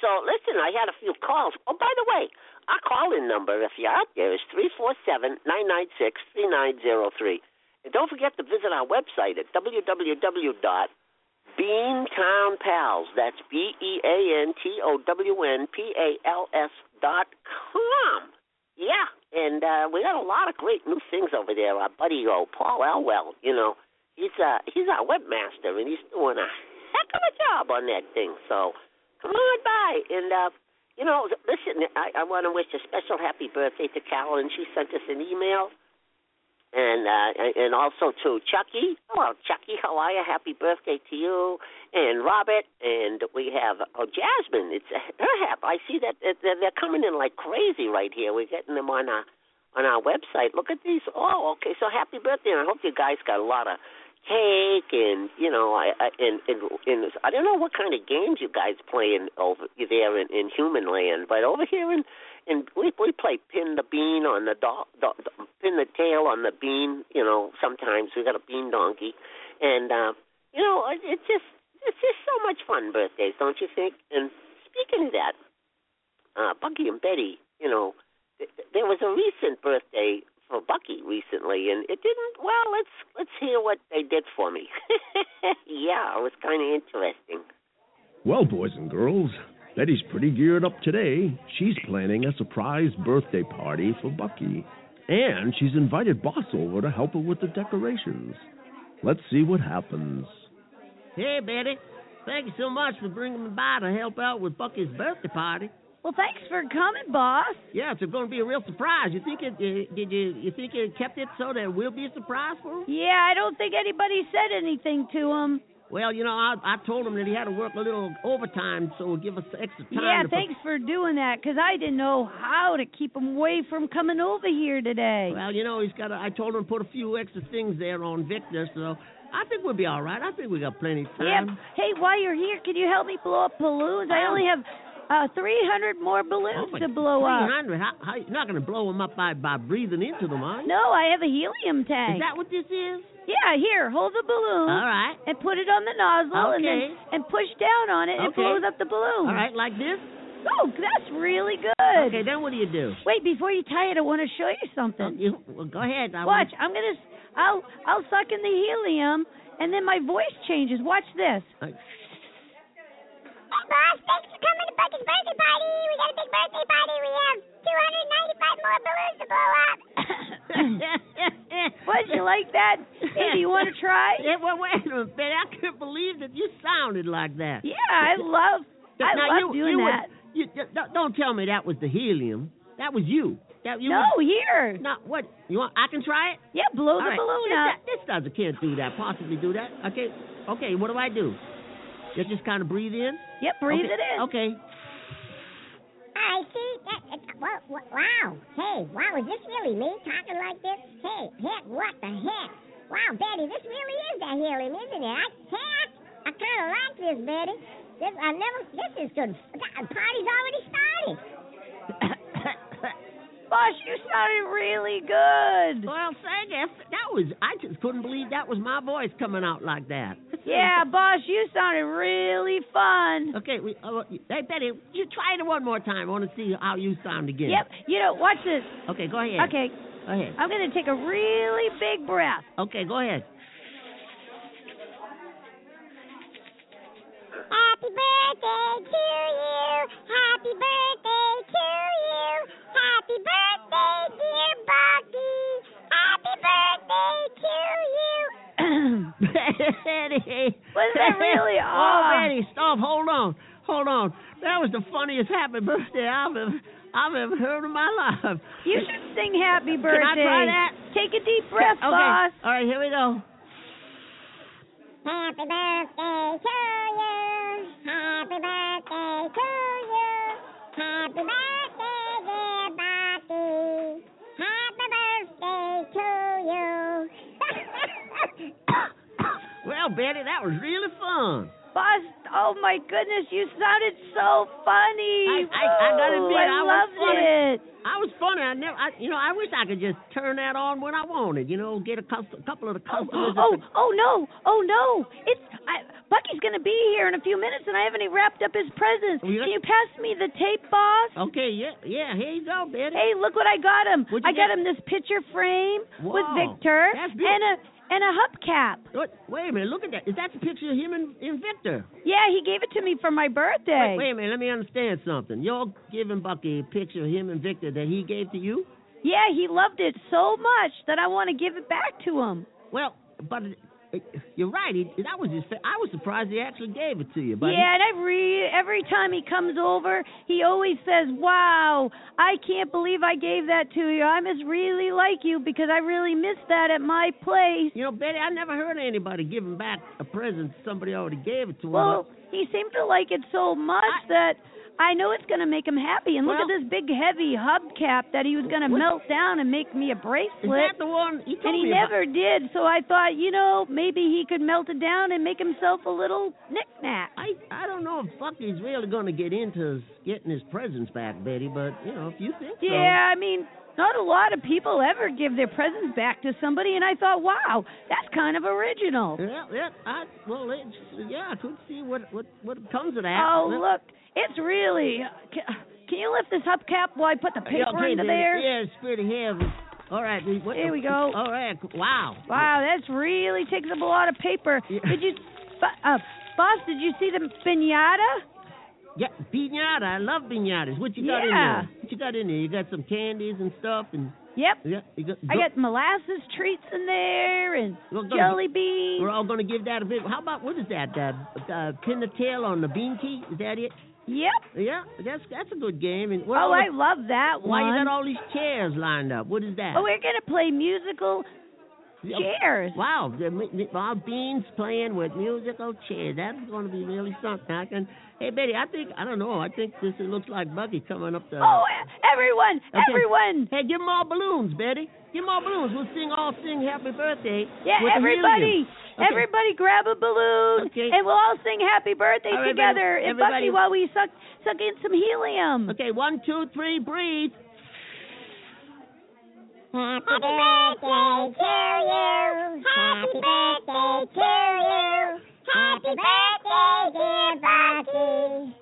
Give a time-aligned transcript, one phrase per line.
[0.00, 1.54] So listen, I had a few calls.
[1.66, 2.28] Oh, by the way,
[2.68, 6.48] our call-in number, if you're out there, is three four seven nine nine six three
[6.48, 7.40] nine zero three.
[7.84, 10.58] And don't forget to visit our website at www.beantown
[12.58, 13.08] Pals.
[13.14, 17.28] That's B E A N T O W N P A L S dot
[17.72, 18.34] com.
[18.76, 21.76] Yeah, and uh, we got a lot of great new things over there.
[21.76, 23.76] Our buddy, oh, Paul Elwell, you know,
[24.16, 26.48] he's uh, he's our webmaster, and he's doing a
[26.92, 28.34] heck of a job on that thing.
[28.50, 28.74] So
[29.22, 30.50] come on by, and uh,
[30.96, 34.48] you know, listen, I, I want to wish a special happy birthday to Carolyn.
[34.54, 35.68] She sent us an email,
[36.72, 38.96] and uh, and also to Chucky.
[39.08, 39.76] Hello, Chucky.
[39.80, 40.24] How are you?
[40.24, 41.58] Happy birthday to you
[41.92, 42.64] and Robert.
[42.80, 44.72] And we have oh Jasmine.
[44.72, 45.60] It's her hap.
[45.62, 48.32] I see that they're coming in like crazy right here.
[48.32, 49.24] We're getting them on our
[49.76, 50.54] on our website.
[50.54, 51.02] Look at these.
[51.14, 51.76] Oh, okay.
[51.78, 53.76] So happy birthday, and I hope you guys got a lot of
[54.26, 58.06] cake and you know I, I and, and and I don't know what kind of
[58.06, 62.02] games you guys playing over there in, in human land, but over here in
[62.46, 65.30] and we we play pin the bean on the, do, the, the
[65.62, 67.04] pin the tail on the bean.
[67.14, 69.14] You know, sometimes we got a bean donkey,
[69.60, 70.12] and uh,
[70.54, 71.46] you know it, it's just
[71.86, 73.94] it's just so much fun birthdays, don't you think?
[74.10, 74.30] And
[74.66, 75.34] speaking of that,
[76.34, 77.94] uh, Bucky and Betty, you know,
[78.38, 82.36] th- there was a recent birthday for Bucky recently, and it didn't.
[82.38, 84.68] Well, let's let's hear what they did for me.
[85.66, 87.42] yeah, it was kind of interesting.
[88.24, 89.30] Well, boys and girls,
[89.76, 91.38] Betty's pretty geared up today.
[91.58, 94.66] She's planning a surprise birthday party for Bucky.
[95.08, 98.34] And she's invited Boss over to help her with the decorations.
[99.04, 100.26] Let's see what happens.
[101.14, 101.76] Hey, Betty.
[102.24, 105.70] Thank you so much for bringing me by to help out with Bucky's birthday party.
[106.06, 107.56] Well, thanks for coming, boss.
[107.72, 109.10] Yeah, it's going to be a real surprise.
[109.10, 109.54] You think it?
[109.54, 110.38] Uh, did you?
[110.38, 112.84] You think it kept it so there will be a surprise for him?
[112.86, 115.60] Yeah, I don't think anybody said anything to him.
[115.90, 118.92] Well, you know, I I told him that he had to work a little overtime,
[118.98, 119.98] so it'll give us extra time.
[119.98, 123.88] Yeah, thanks for doing that, because I didn't know how to keep him away from
[123.88, 125.32] coming over here today.
[125.34, 126.12] Well, you know, he's got.
[126.12, 128.94] A, I told him to put a few extra things there on Victor, so
[129.34, 130.22] I think we'll be all right.
[130.22, 131.48] I think we got plenty of time.
[131.48, 131.58] Yep.
[131.74, 134.08] Hey, while you're here, can you help me blow up balloons?
[134.14, 134.62] I only have
[135.08, 137.46] uh 300 more balloons to blow up.
[137.46, 137.78] Three hundred.
[137.80, 140.62] How, how, you're not going to blow them up by by breathing into them, are
[140.62, 140.68] you?
[140.68, 142.18] No, I have a helium tank.
[142.18, 142.98] Is that what this is?
[143.26, 144.70] Yeah, here, hold the balloon.
[144.70, 145.18] All right.
[145.26, 148.34] And put it on the nozzle and then and push down on it and it
[148.38, 149.26] blows up the balloon.
[149.30, 149.98] All right, like this.
[150.46, 151.74] Oh, that's really good.
[152.06, 152.94] Okay, then what do you do?
[153.04, 155.18] Wait, before you tie it, I want to show you something.
[155.18, 156.14] You, well, go ahead.
[156.14, 156.94] I Watch, I'm gonna,
[157.34, 159.26] I'll, I'll suck in the helium,
[159.58, 160.78] and then my voice changes.
[160.82, 161.42] Watch this.
[161.60, 161.74] Want,
[163.46, 165.66] Hey, boss, thanks for coming to Bucky's birthday party.
[165.86, 166.94] We got a big birthday party.
[167.02, 169.78] We have 295 more balloons to blow up.
[171.86, 172.76] What, you like that?
[173.00, 174.18] Hey, do you want to try?
[174.22, 177.60] Yeah, well, wait a minute, I couldn't believe that you sounded like that.
[177.64, 178.62] Yeah, I love,
[179.00, 180.06] I Now, love you, doing you were- that.
[180.34, 182.50] you, don't- don't tell me that was the helium.
[182.78, 183.38] That was you.
[183.64, 184.76] That you No, were- here.
[184.78, 185.24] No, what?
[185.48, 185.72] You want?
[185.76, 186.38] I can try it.
[186.52, 187.18] Yeah, blow All the right.
[187.18, 187.86] balloon this, up.
[187.86, 188.96] This doesn't can't do that.
[188.98, 189.70] Possibly do that.
[189.92, 190.06] Okay.
[190.48, 190.74] Okay.
[190.74, 191.34] What do I do?
[192.16, 193.16] You just kind of breathe in.
[193.42, 193.94] Yep, breathe okay.
[193.94, 194.20] it in.
[194.22, 194.48] Okay.
[196.16, 196.70] I see.
[196.88, 198.36] That, that, well, well, wow.
[198.56, 200.80] Hey, wow, is this really me talking like this?
[201.04, 202.50] Hey, heck, what the heck?
[202.88, 205.16] Wow, Betty, this really is the helium, isn't it?
[205.16, 205.88] I, heck,
[206.24, 207.56] I kind of like this, Betty.
[208.00, 209.32] This, I never, this is good.
[209.32, 211.16] The party's already started.
[213.48, 215.86] Boss, you sounded really good.
[215.86, 216.66] Well, thank you.
[216.90, 217.26] That was.
[217.40, 220.14] I just couldn't believe that was my voice coming out like that.
[220.44, 223.34] Yeah, boss, you sounded really fun.
[223.36, 223.58] Okay.
[223.62, 226.08] We, uh, hey, Betty, you try it one more time.
[226.08, 227.50] I want to see how you sound again.
[227.50, 227.68] Yep.
[227.88, 228.62] You know, watch this.
[228.90, 229.06] Okay.
[229.06, 229.40] Go ahead.
[229.48, 229.68] Okay,
[230.06, 230.34] Go ahead.
[230.38, 232.42] I'm gonna take a really big breath.
[232.58, 232.84] Okay.
[232.84, 233.24] Go ahead.
[237.46, 239.86] Happy birthday to you.
[240.10, 241.05] Happy birthday
[249.54, 250.56] Betty.
[250.74, 251.70] Was that really all?
[251.70, 252.02] Oh, ah.
[252.02, 252.78] aw- Betty, stop.
[252.78, 253.34] Hold on.
[253.66, 254.12] Hold on.
[254.42, 256.54] That was the funniest happy birthday I've ever,
[256.94, 257.88] I've ever heard in my
[258.22, 258.38] life.
[258.64, 260.02] You should sing happy birthday.
[260.02, 260.70] Can I try that?
[260.94, 261.90] Take a deep breath, okay.
[261.90, 262.32] boss.
[262.44, 263.20] All right, here we go.
[265.06, 266.56] Happy birthday to
[266.98, 267.68] you.
[267.86, 269.46] Happy birthday to
[269.86, 270.10] you.
[270.76, 271.45] Happy birthday,
[279.66, 281.50] Well, Betty, that was really fun.
[281.74, 282.00] Boss,
[282.32, 285.18] oh my goodness, you sounded so funny.
[285.28, 287.20] I- I- I gotta admit, I I was loved funny.
[287.20, 287.60] it.
[287.84, 288.40] I was funny.
[288.42, 291.04] I never, I, you know, I wish I could just turn that on when I
[291.04, 291.50] wanted.
[291.50, 293.34] You know, get a cus- couple of the Oh, customers.
[293.36, 295.06] oh, oh no, oh no!
[295.28, 298.40] It's I, Bucky's gonna be here in a few minutes, and I haven't even wrapped
[298.42, 299.20] up his presents.
[299.22, 301.28] Oh, Can you pass me the tape, boss?
[301.30, 302.16] Okay, yeah, yeah.
[302.16, 302.96] Here you go, Betty.
[302.96, 304.06] Hey, look what I got him.
[304.24, 304.56] I got get?
[304.58, 307.54] him this picture frame with Victor that's and a
[307.90, 308.76] and a hubcap.
[308.92, 309.14] What?
[309.28, 309.68] Wait a minute.
[309.68, 310.08] Look at that.
[310.08, 311.84] Is that the picture of him and, and Victor?
[312.04, 313.96] Yeah, he gave it to me for my birthday.
[313.96, 314.30] Wait, wait a minute.
[314.30, 315.42] Let me understand something.
[315.42, 318.66] You're giving Bucky a picture of him and Victor that he gave to you?
[319.02, 322.46] Yeah, he loved it so much that I want to give it back to him.
[322.72, 322.96] Well,
[323.28, 323.42] but
[324.36, 324.74] you're right.
[324.74, 325.42] He, that was his.
[325.48, 327.36] Fa- I was surprised he actually gave it to you.
[327.36, 332.70] But yeah, and every every time he comes over, he always says, "Wow, I can't
[332.70, 334.02] believe I gave that to you.
[334.02, 337.92] I must really like you because I really missed that at my place." You know,
[337.92, 341.68] Betty, I never heard of anybody giving back a present somebody already gave it to
[341.68, 341.72] him.
[341.72, 344.34] Well, he seemed to like it so much that
[344.78, 346.16] I know it's going to make him happy.
[346.18, 349.50] And look at this big heavy hubcap that he was going to melt down and
[349.50, 350.44] make me a bracelet.
[350.44, 351.22] Is that the one?
[351.24, 352.50] He told and he me about- never did.
[352.52, 355.90] So I thought, you know, maybe he could melt it down and make himself a
[355.90, 357.10] little knickknack.
[357.16, 361.16] I I don't know if Bucky's really going to get into getting his presents back,
[361.24, 361.48] Betty.
[361.48, 362.66] But you know, if you think so.
[362.66, 363.46] Yeah, I mean,
[363.78, 367.22] not a lot of people ever give their presents back to somebody, and I thought,
[367.22, 369.16] wow, that's kind of original.
[369.20, 369.68] Yeah, yeah.
[369.84, 370.76] I well, it's,
[371.08, 371.32] yeah.
[371.32, 373.20] I could see what what what comes of that.
[373.32, 373.80] Oh, look,
[374.16, 374.98] it's really.
[375.32, 375.42] Can,
[375.88, 378.08] can you lift this hubcap while I put the paper yeah, okay, into Betty.
[378.08, 378.38] there?
[378.38, 379.46] Yeah, it's pretty heavy.
[379.90, 380.24] All right.
[380.26, 381.12] we- What, Here we go.
[381.14, 381.56] All right.
[381.74, 382.16] Wow.
[382.28, 384.60] Wow, that's really takes up a lot of paper.
[384.68, 385.12] Did you,
[385.84, 385.98] uh,
[386.36, 386.58] boss?
[386.66, 388.26] Did you see the pinata?
[388.98, 389.84] Yeah, piñata.
[389.84, 390.78] I love piñatas.
[390.80, 391.62] What you got in Yeah.
[391.62, 391.70] there?
[391.82, 392.36] What you got in there?
[392.36, 394.56] You got some candies and stuff, and Yep.
[394.64, 395.18] yeah, got.
[395.30, 399.00] I got molasses treats in there and gonna- jelly beans.
[399.02, 400.00] We're all going to give that a bit.
[400.02, 400.96] How about what is that?
[400.96, 403.22] Uh, uh, pin the tail on the bean key.
[403.30, 403.70] Is that it?
[404.06, 404.30] Yep.
[404.56, 406.12] Yeah, that's that's a good game.
[406.12, 407.50] And oh, I love that one.
[407.50, 409.26] why you got all these chairs lined up?
[409.26, 409.74] What is that?
[409.76, 411.24] Oh, we're gonna play musical
[412.14, 412.72] Chairs.
[412.76, 416.16] Wow, the, the, our beans playing with musical chairs.
[416.16, 417.54] That's going to be really something.
[417.54, 417.88] I can.
[418.18, 419.40] Hey, Betty, I think I don't know.
[419.40, 421.36] I think this looks like Bucky coming up the.
[421.36, 421.64] Oh,
[422.12, 422.80] everyone, Okay.
[422.88, 423.48] everyone.
[423.50, 424.88] Hey, give 'em all balloons, Betty.
[425.12, 425.72] Give 'em all balloons.
[425.74, 427.44] We'll sing all sing Happy Birthday.
[427.64, 428.64] Yeah, everybody.
[428.96, 429.04] Okay.
[429.12, 430.88] everybody, grab a balloon, Okay.
[430.88, 432.96] and we'll all sing Happy Birthday All right, together.
[432.96, 434.08] everybody- And Bucky, while we suck
[434.44, 435.68] suck in some helium.
[435.68, 437.32] Okay, one, two, three, breathe.
[439.76, 441.52] Happy birthday to
[441.84, 442.64] you.
[442.64, 444.32] Happy birthday to
[444.64, 445.20] you.
[445.52, 448.55] Happy birthday, dear Bucky.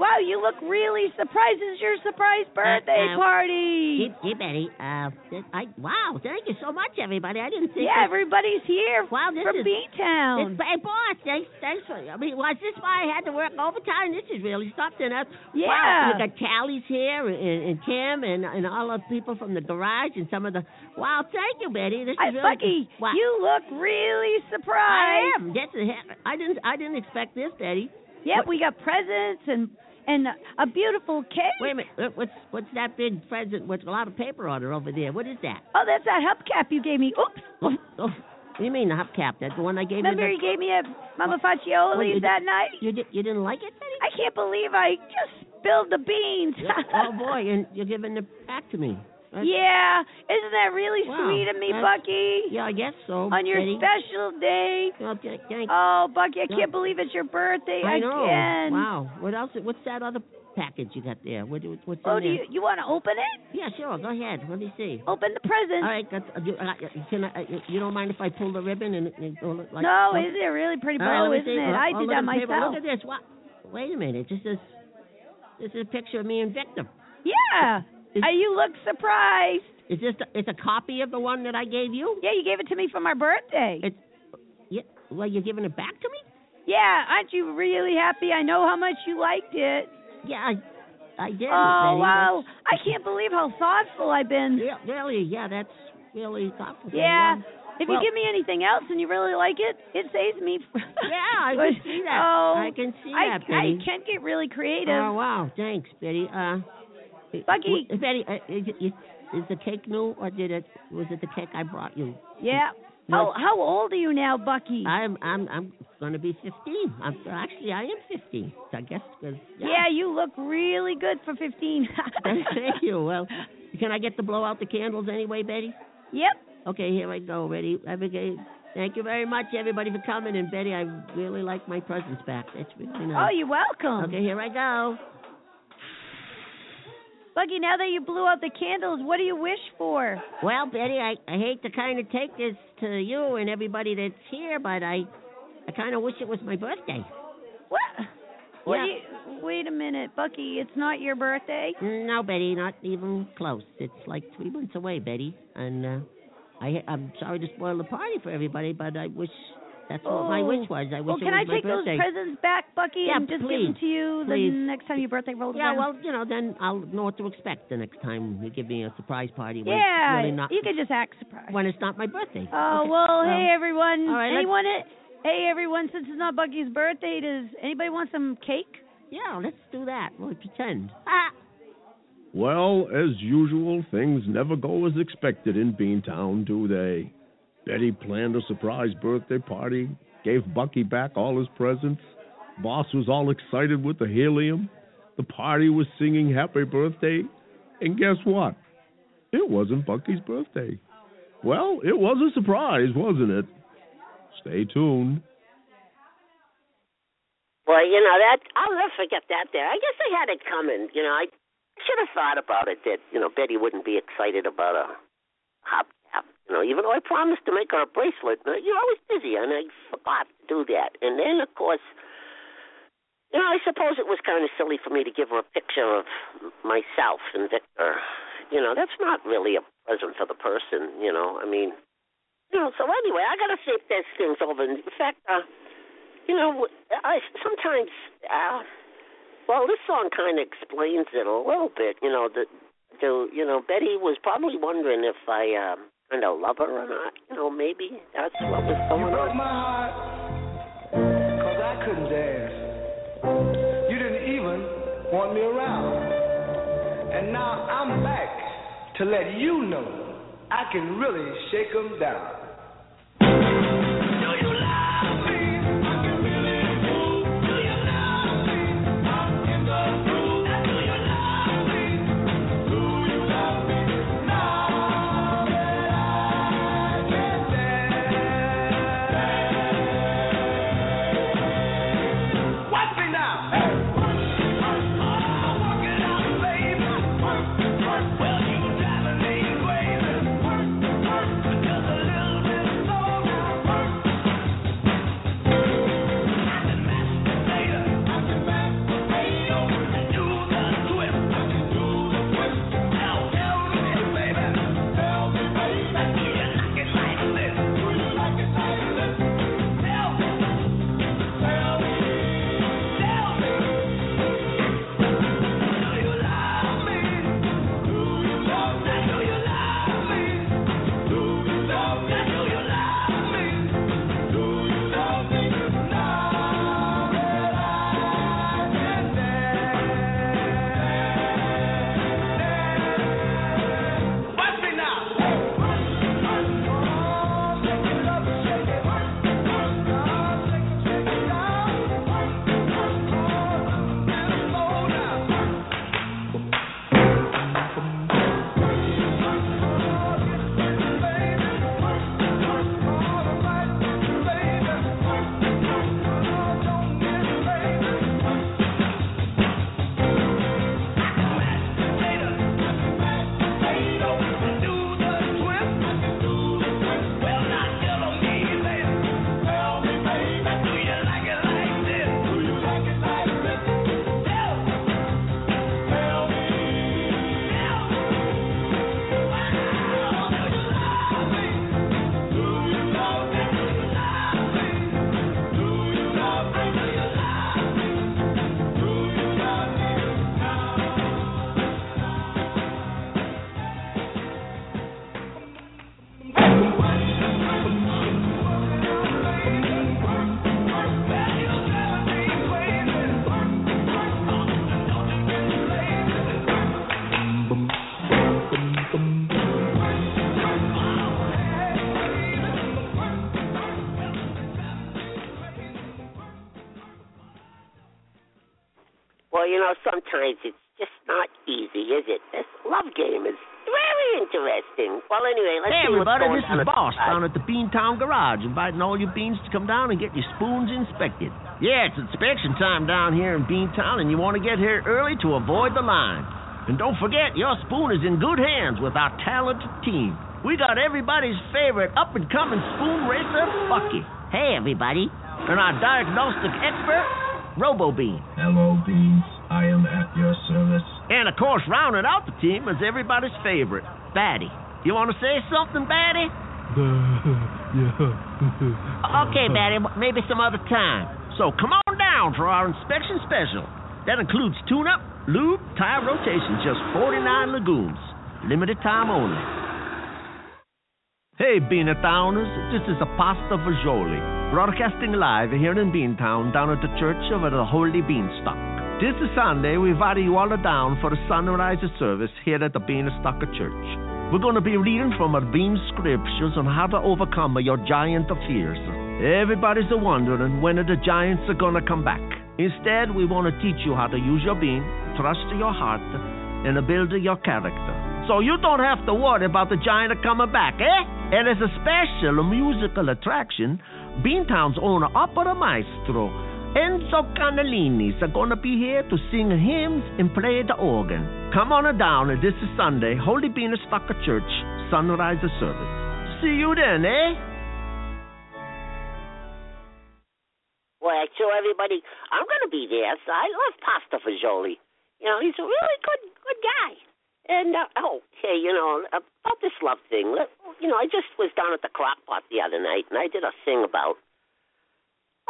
[0.00, 1.60] Wow, you look really surprised.
[1.60, 4.08] This is your surprise birthday uh, party.
[4.08, 4.66] Hey, hey, Betty.
[4.80, 5.12] Uh,
[5.52, 7.36] I wow, thank you so much, everybody.
[7.38, 7.84] I didn't think.
[7.84, 10.56] Yeah, that- everybody's here Wow, this from is- B-Town.
[10.56, 12.00] This, hey, boss, thanks, thanks for.
[12.00, 14.16] I mean, was this why I had to work overtime?
[14.16, 15.12] This is really something.
[15.12, 15.68] Uh, Yeah.
[15.68, 17.36] Wow, you got Tally's here and,
[17.68, 20.64] and Tim and and all the people from the garage and some of the.
[20.96, 22.08] Wow, thank you, Betty.
[22.08, 22.48] This Hi, is really.
[22.56, 23.12] Bucky, Wow.
[23.12, 24.80] you look really surprised.
[24.80, 25.52] I am.
[25.52, 25.76] That's
[26.24, 26.58] I didn't.
[26.64, 27.92] I didn't expect this, Betty.
[28.24, 29.68] Yep, What- we got presents and
[30.06, 30.26] and
[30.58, 31.56] a beautiful cake.
[31.60, 32.16] Wait a minute.
[32.16, 35.12] What's what's that big present with a lot of paper on it over there?
[35.12, 35.60] What is that?
[35.74, 37.12] Oh, that's that hubcap you gave me.
[37.18, 37.40] Oops.
[37.62, 39.34] Oh, oh, what do you mean the hubcap?
[39.40, 40.36] That's the one I gave Remember you.
[40.36, 40.82] you gave me a
[41.18, 42.70] Mama Oh, Faccioli's that night?
[42.80, 43.98] You you didn't like it, Betty?
[44.02, 46.56] I can't believe I just spilled the beans.
[46.94, 48.98] oh boy, and you're giving it back to me.
[49.30, 52.50] That's- yeah, isn't that really Wow, sweet of me, Bucky?
[52.50, 53.30] Yeah, I guess so.
[53.30, 54.90] On your special day.
[54.98, 56.56] Th- Oh, Bucky, I Yeah.
[56.56, 58.24] can't believe it's your birthday I know.
[58.24, 58.72] again.
[58.72, 59.10] Wow.
[59.20, 59.50] What else?
[59.62, 60.18] What's that other
[60.56, 61.46] package you got there?
[61.46, 62.44] What, what's Oh, in do there?
[62.44, 63.40] you you want to open it?
[63.56, 63.96] Yeah, sure.
[63.98, 64.40] Go ahead.
[64.50, 65.00] Let me see.
[65.06, 65.84] Open the present.
[65.84, 66.10] All right.
[66.10, 66.74] That's, uh, you, uh,
[67.08, 69.36] can I, uh, you don't mind if I pull the ribbon and, and
[69.70, 69.84] like?
[69.84, 70.16] no, oh.
[70.18, 71.52] is it a really pretty right, bow, isn't see.
[71.52, 71.70] it?
[71.70, 72.46] Oh, I oh, did that at the paper.
[72.48, 72.74] myself.
[72.74, 73.04] Look at this.
[73.06, 73.20] What?
[73.72, 74.26] Wait a minute.
[74.28, 74.58] This is
[75.60, 76.88] this is a picture of me and Victor.
[77.22, 77.82] Yeah.
[78.16, 79.62] Uh, you look surprised.
[79.88, 80.14] Is this?
[80.18, 82.18] The, it's a copy of the one that I gave you?
[82.22, 83.80] Yeah, you gave it to me for my birthday.
[83.82, 83.96] It's.
[84.68, 84.82] Yeah.
[85.10, 86.18] Well, you're giving it back to me?
[86.66, 88.30] yeah, aren't you really happy?
[88.30, 89.88] I know how much you liked it.
[90.24, 91.48] Yeah, I, I did.
[91.50, 92.00] Oh, Betty.
[92.00, 92.44] wow.
[92.66, 94.60] I can't believe how thoughtful I've been.
[94.62, 95.72] Yeah, really, yeah, that's
[96.14, 96.90] really thoughtful.
[96.94, 97.38] Yeah.
[97.80, 100.60] If Well- you give me anything else and you really like it, it saves me.
[101.02, 102.20] Yeah, I can see that.
[102.22, 103.78] Oh, I can see I, that, Betty.
[103.80, 104.94] I can get really creative.
[104.94, 106.28] Oh wow, thanks, Betty.
[106.32, 106.58] Uh,
[107.32, 108.92] Betty, uh, is, it, is
[109.32, 112.14] is the cake new or did it was it the cake I brought you?
[112.42, 112.70] yeah.
[113.08, 113.32] No.
[113.34, 114.84] How how old are you now, Bucky?
[114.86, 116.52] I'm I'm I'm going to be 15.
[117.02, 118.52] I'm actually I am 15.
[118.70, 121.88] So I guess 'cause- yeah, you look really good for 15.
[122.24, 122.46] Thank
[122.82, 123.02] you.
[123.02, 123.26] Well,
[123.80, 125.74] can I get to blow out the candles anyway, Betty?
[126.12, 126.32] Yep.
[126.68, 127.48] Okay, here I go.
[127.48, 127.80] Ready?
[127.88, 128.36] Okay.
[128.74, 130.36] Thank you very much, everybody, for coming.
[130.36, 130.82] And Betty, I
[131.16, 132.46] really like my presents back.
[132.56, 133.28] That's really nice.
[133.28, 134.04] Oh, you're welcome.
[134.08, 134.96] Okay, here I go.
[137.34, 140.20] Bucky, now that you blew out the candles, what do you wish for?
[140.42, 144.14] Well, Betty, I, I hate to kind of take this to you and everybody that's
[144.30, 145.00] here, but I
[145.68, 147.04] I kind of wish it was my birthday.
[147.68, 147.80] What?
[148.64, 148.86] What Yeah.
[148.86, 150.58] you, wait a minute, Bucky.
[150.60, 151.72] It's not your birthday.
[151.80, 153.62] No, Betty, not even close.
[153.78, 155.98] It's like three months away, Betty, and uh,
[156.60, 159.30] I I'm sorry to spoil the party for everybody, but I wish
[159.90, 160.46] that's what my Oh.
[160.46, 160.86] wish was.
[160.94, 161.96] I wish well, it can was I take birthday.
[161.98, 164.50] those presents back, Bucky, Yeah, and just give them please, to you please.
[164.54, 165.74] the next time your birthday rolls Yeah, around?
[165.74, 168.68] Yeah, well, you know, then I'll know what to expect the next time you give
[168.68, 169.62] me a surprise party.
[169.62, 171.52] When yeah, it's really not, you could just act surprised.
[171.52, 172.48] when it's not my birthday.
[172.52, 172.90] Oh Okay.
[172.90, 174.08] well, Um, hey everyone.
[174.08, 174.64] all right, let's- Anyone?
[175.22, 175.90] Hey everyone.
[175.92, 178.82] Since it's not Bucky's birthday, does anybody want some cake?
[179.10, 180.10] Yeah, let's do that.
[180.18, 180.90] We'll pretend.
[181.06, 181.30] Ah.
[182.32, 187.12] Well, as usual, things never go as expected in Beantown, do they?
[187.66, 189.88] Betty planned a surprise birthday party,
[190.24, 192.02] gave Bucky back all his presents.
[192.62, 194.68] Boss was all excited with the helium.
[195.16, 197.22] The party was singing happy birthday.
[197.80, 198.56] And guess what?
[199.32, 200.78] It wasn't Bucky's birthday.
[201.42, 203.46] Well, it was a surprise, wasn't it?
[204.40, 205.22] Stay tuned.
[207.66, 209.46] Well, you know that I'll never forget that.
[209.52, 210.88] There, I guess I had it coming.
[210.92, 211.26] You know, I
[211.86, 214.86] should have thought about it that you know Betty wouldn't be excited about a
[215.64, 215.99] hubcap.
[216.50, 218.98] You know, even though I promised to make her a bracelet, you know, I was
[219.06, 220.98] busy and I forgot to do that.
[220.98, 221.78] And then, of course,
[223.30, 225.46] you know, I suppose it was kind of silly for me to give her a
[225.54, 226.10] picture of
[226.66, 228.02] myself and Victor.
[228.50, 230.90] You know, that's not really a present for the person.
[230.98, 231.70] You know, I mean,
[232.50, 232.74] you know.
[232.74, 234.66] So anyway, I gotta think these things over.
[234.66, 235.46] In fact, uh,
[236.26, 236.66] you know,
[237.06, 237.94] I sometimes,
[238.26, 238.66] uh,
[239.46, 241.94] well, this song kind of explains it a little bit.
[242.02, 242.50] You know, the,
[242.98, 246.88] the, you know, Betty was probably wondering if I um, kind of love her or
[246.88, 247.12] not.
[247.30, 249.36] You know, maybe that's what was going you broke on.
[249.36, 249.92] my heart,
[250.90, 252.56] cause I couldn't dance.
[253.90, 254.58] You didn't even
[255.14, 256.02] want me around.
[257.14, 258.28] And now I'm back
[258.98, 259.86] to let you know
[260.50, 262.39] I can really shake 'em down.
[420.12, 422.20] You sometimes it's just not easy, is it?
[422.32, 423.36] This love game is
[423.68, 424.98] very interesting.
[425.12, 427.06] Well, anyway, let's Hey, see what's everybody, going this on is at the Boss side.
[427.12, 430.24] down at the Beantown Garage, inviting all your beans to come down and get your
[430.36, 431.30] spoons inspected.
[431.60, 435.14] Yeah, it's inspection time down here in Beantown, and you want to get here early
[435.22, 436.24] to avoid the line.
[436.66, 440.16] And don't forget, your spoon is in good hands with our talented team.
[440.44, 444.00] We got everybody's favorite up and coming spoon racer, Bucky.
[444.32, 445.06] Hey, everybody.
[445.12, 447.04] And our diagnostic expert,
[447.60, 448.20] RoboBean.
[448.40, 449.24] Hello, Beans.
[449.50, 450.86] I am at your service.
[451.10, 453.82] And of course, rounding out the team is everybody's favorite,
[454.14, 454.46] Batty.
[454.86, 456.30] You want to say something, Batty?
[459.10, 461.34] Okay, Batty, maybe some other time.
[461.36, 463.66] So come on down for our inspection special.
[464.06, 467.98] That includes tune-up, lube, tire rotation, just 49 legumes.
[468.46, 469.38] Limited time only.
[471.38, 477.22] Hey, Beanatowners, this is Pasta Vajoli, broadcasting live here in Beantown down at the Church
[477.34, 478.69] of the Holy Beanstalk.
[479.00, 479.80] This is Sunday.
[479.80, 483.88] We invite you all down for the sunrise service here at the Beanstalk Church.
[484.28, 488.28] We're going to be reading from our Bean scriptures on how to overcome your giant
[488.30, 488.76] of fears.
[489.24, 492.20] Everybody's wondering when the giants are going to come back.
[492.60, 494.84] Instead, we want to teach you how to use your bean,
[495.16, 496.04] trust your heart,
[496.68, 497.96] and build your character.
[498.28, 501.02] So you don't have to worry about the giant coming back, eh?
[501.40, 503.80] And as a special musical attraction,
[504.20, 506.28] Beantown's own opera maestro,
[506.78, 511.50] Enzo Canalini, are going to be here to sing hymns and play the organ.
[511.50, 514.46] Come on down, this is Sunday, Holy Beanstalk Church,
[514.86, 515.92] sunrise service.
[516.38, 517.34] See you then, eh?
[521.02, 521.26] Well, I
[521.58, 523.18] everybody I'm going to be there.
[523.26, 524.78] So I love Pasta Fajoli.
[525.18, 526.94] You know, he's a really good good guy.
[527.50, 530.38] And uh, oh, hey, you know about this love thing.
[530.78, 533.26] You know, I just was down at the crock pot the other night, and I
[533.26, 534.22] did a thing about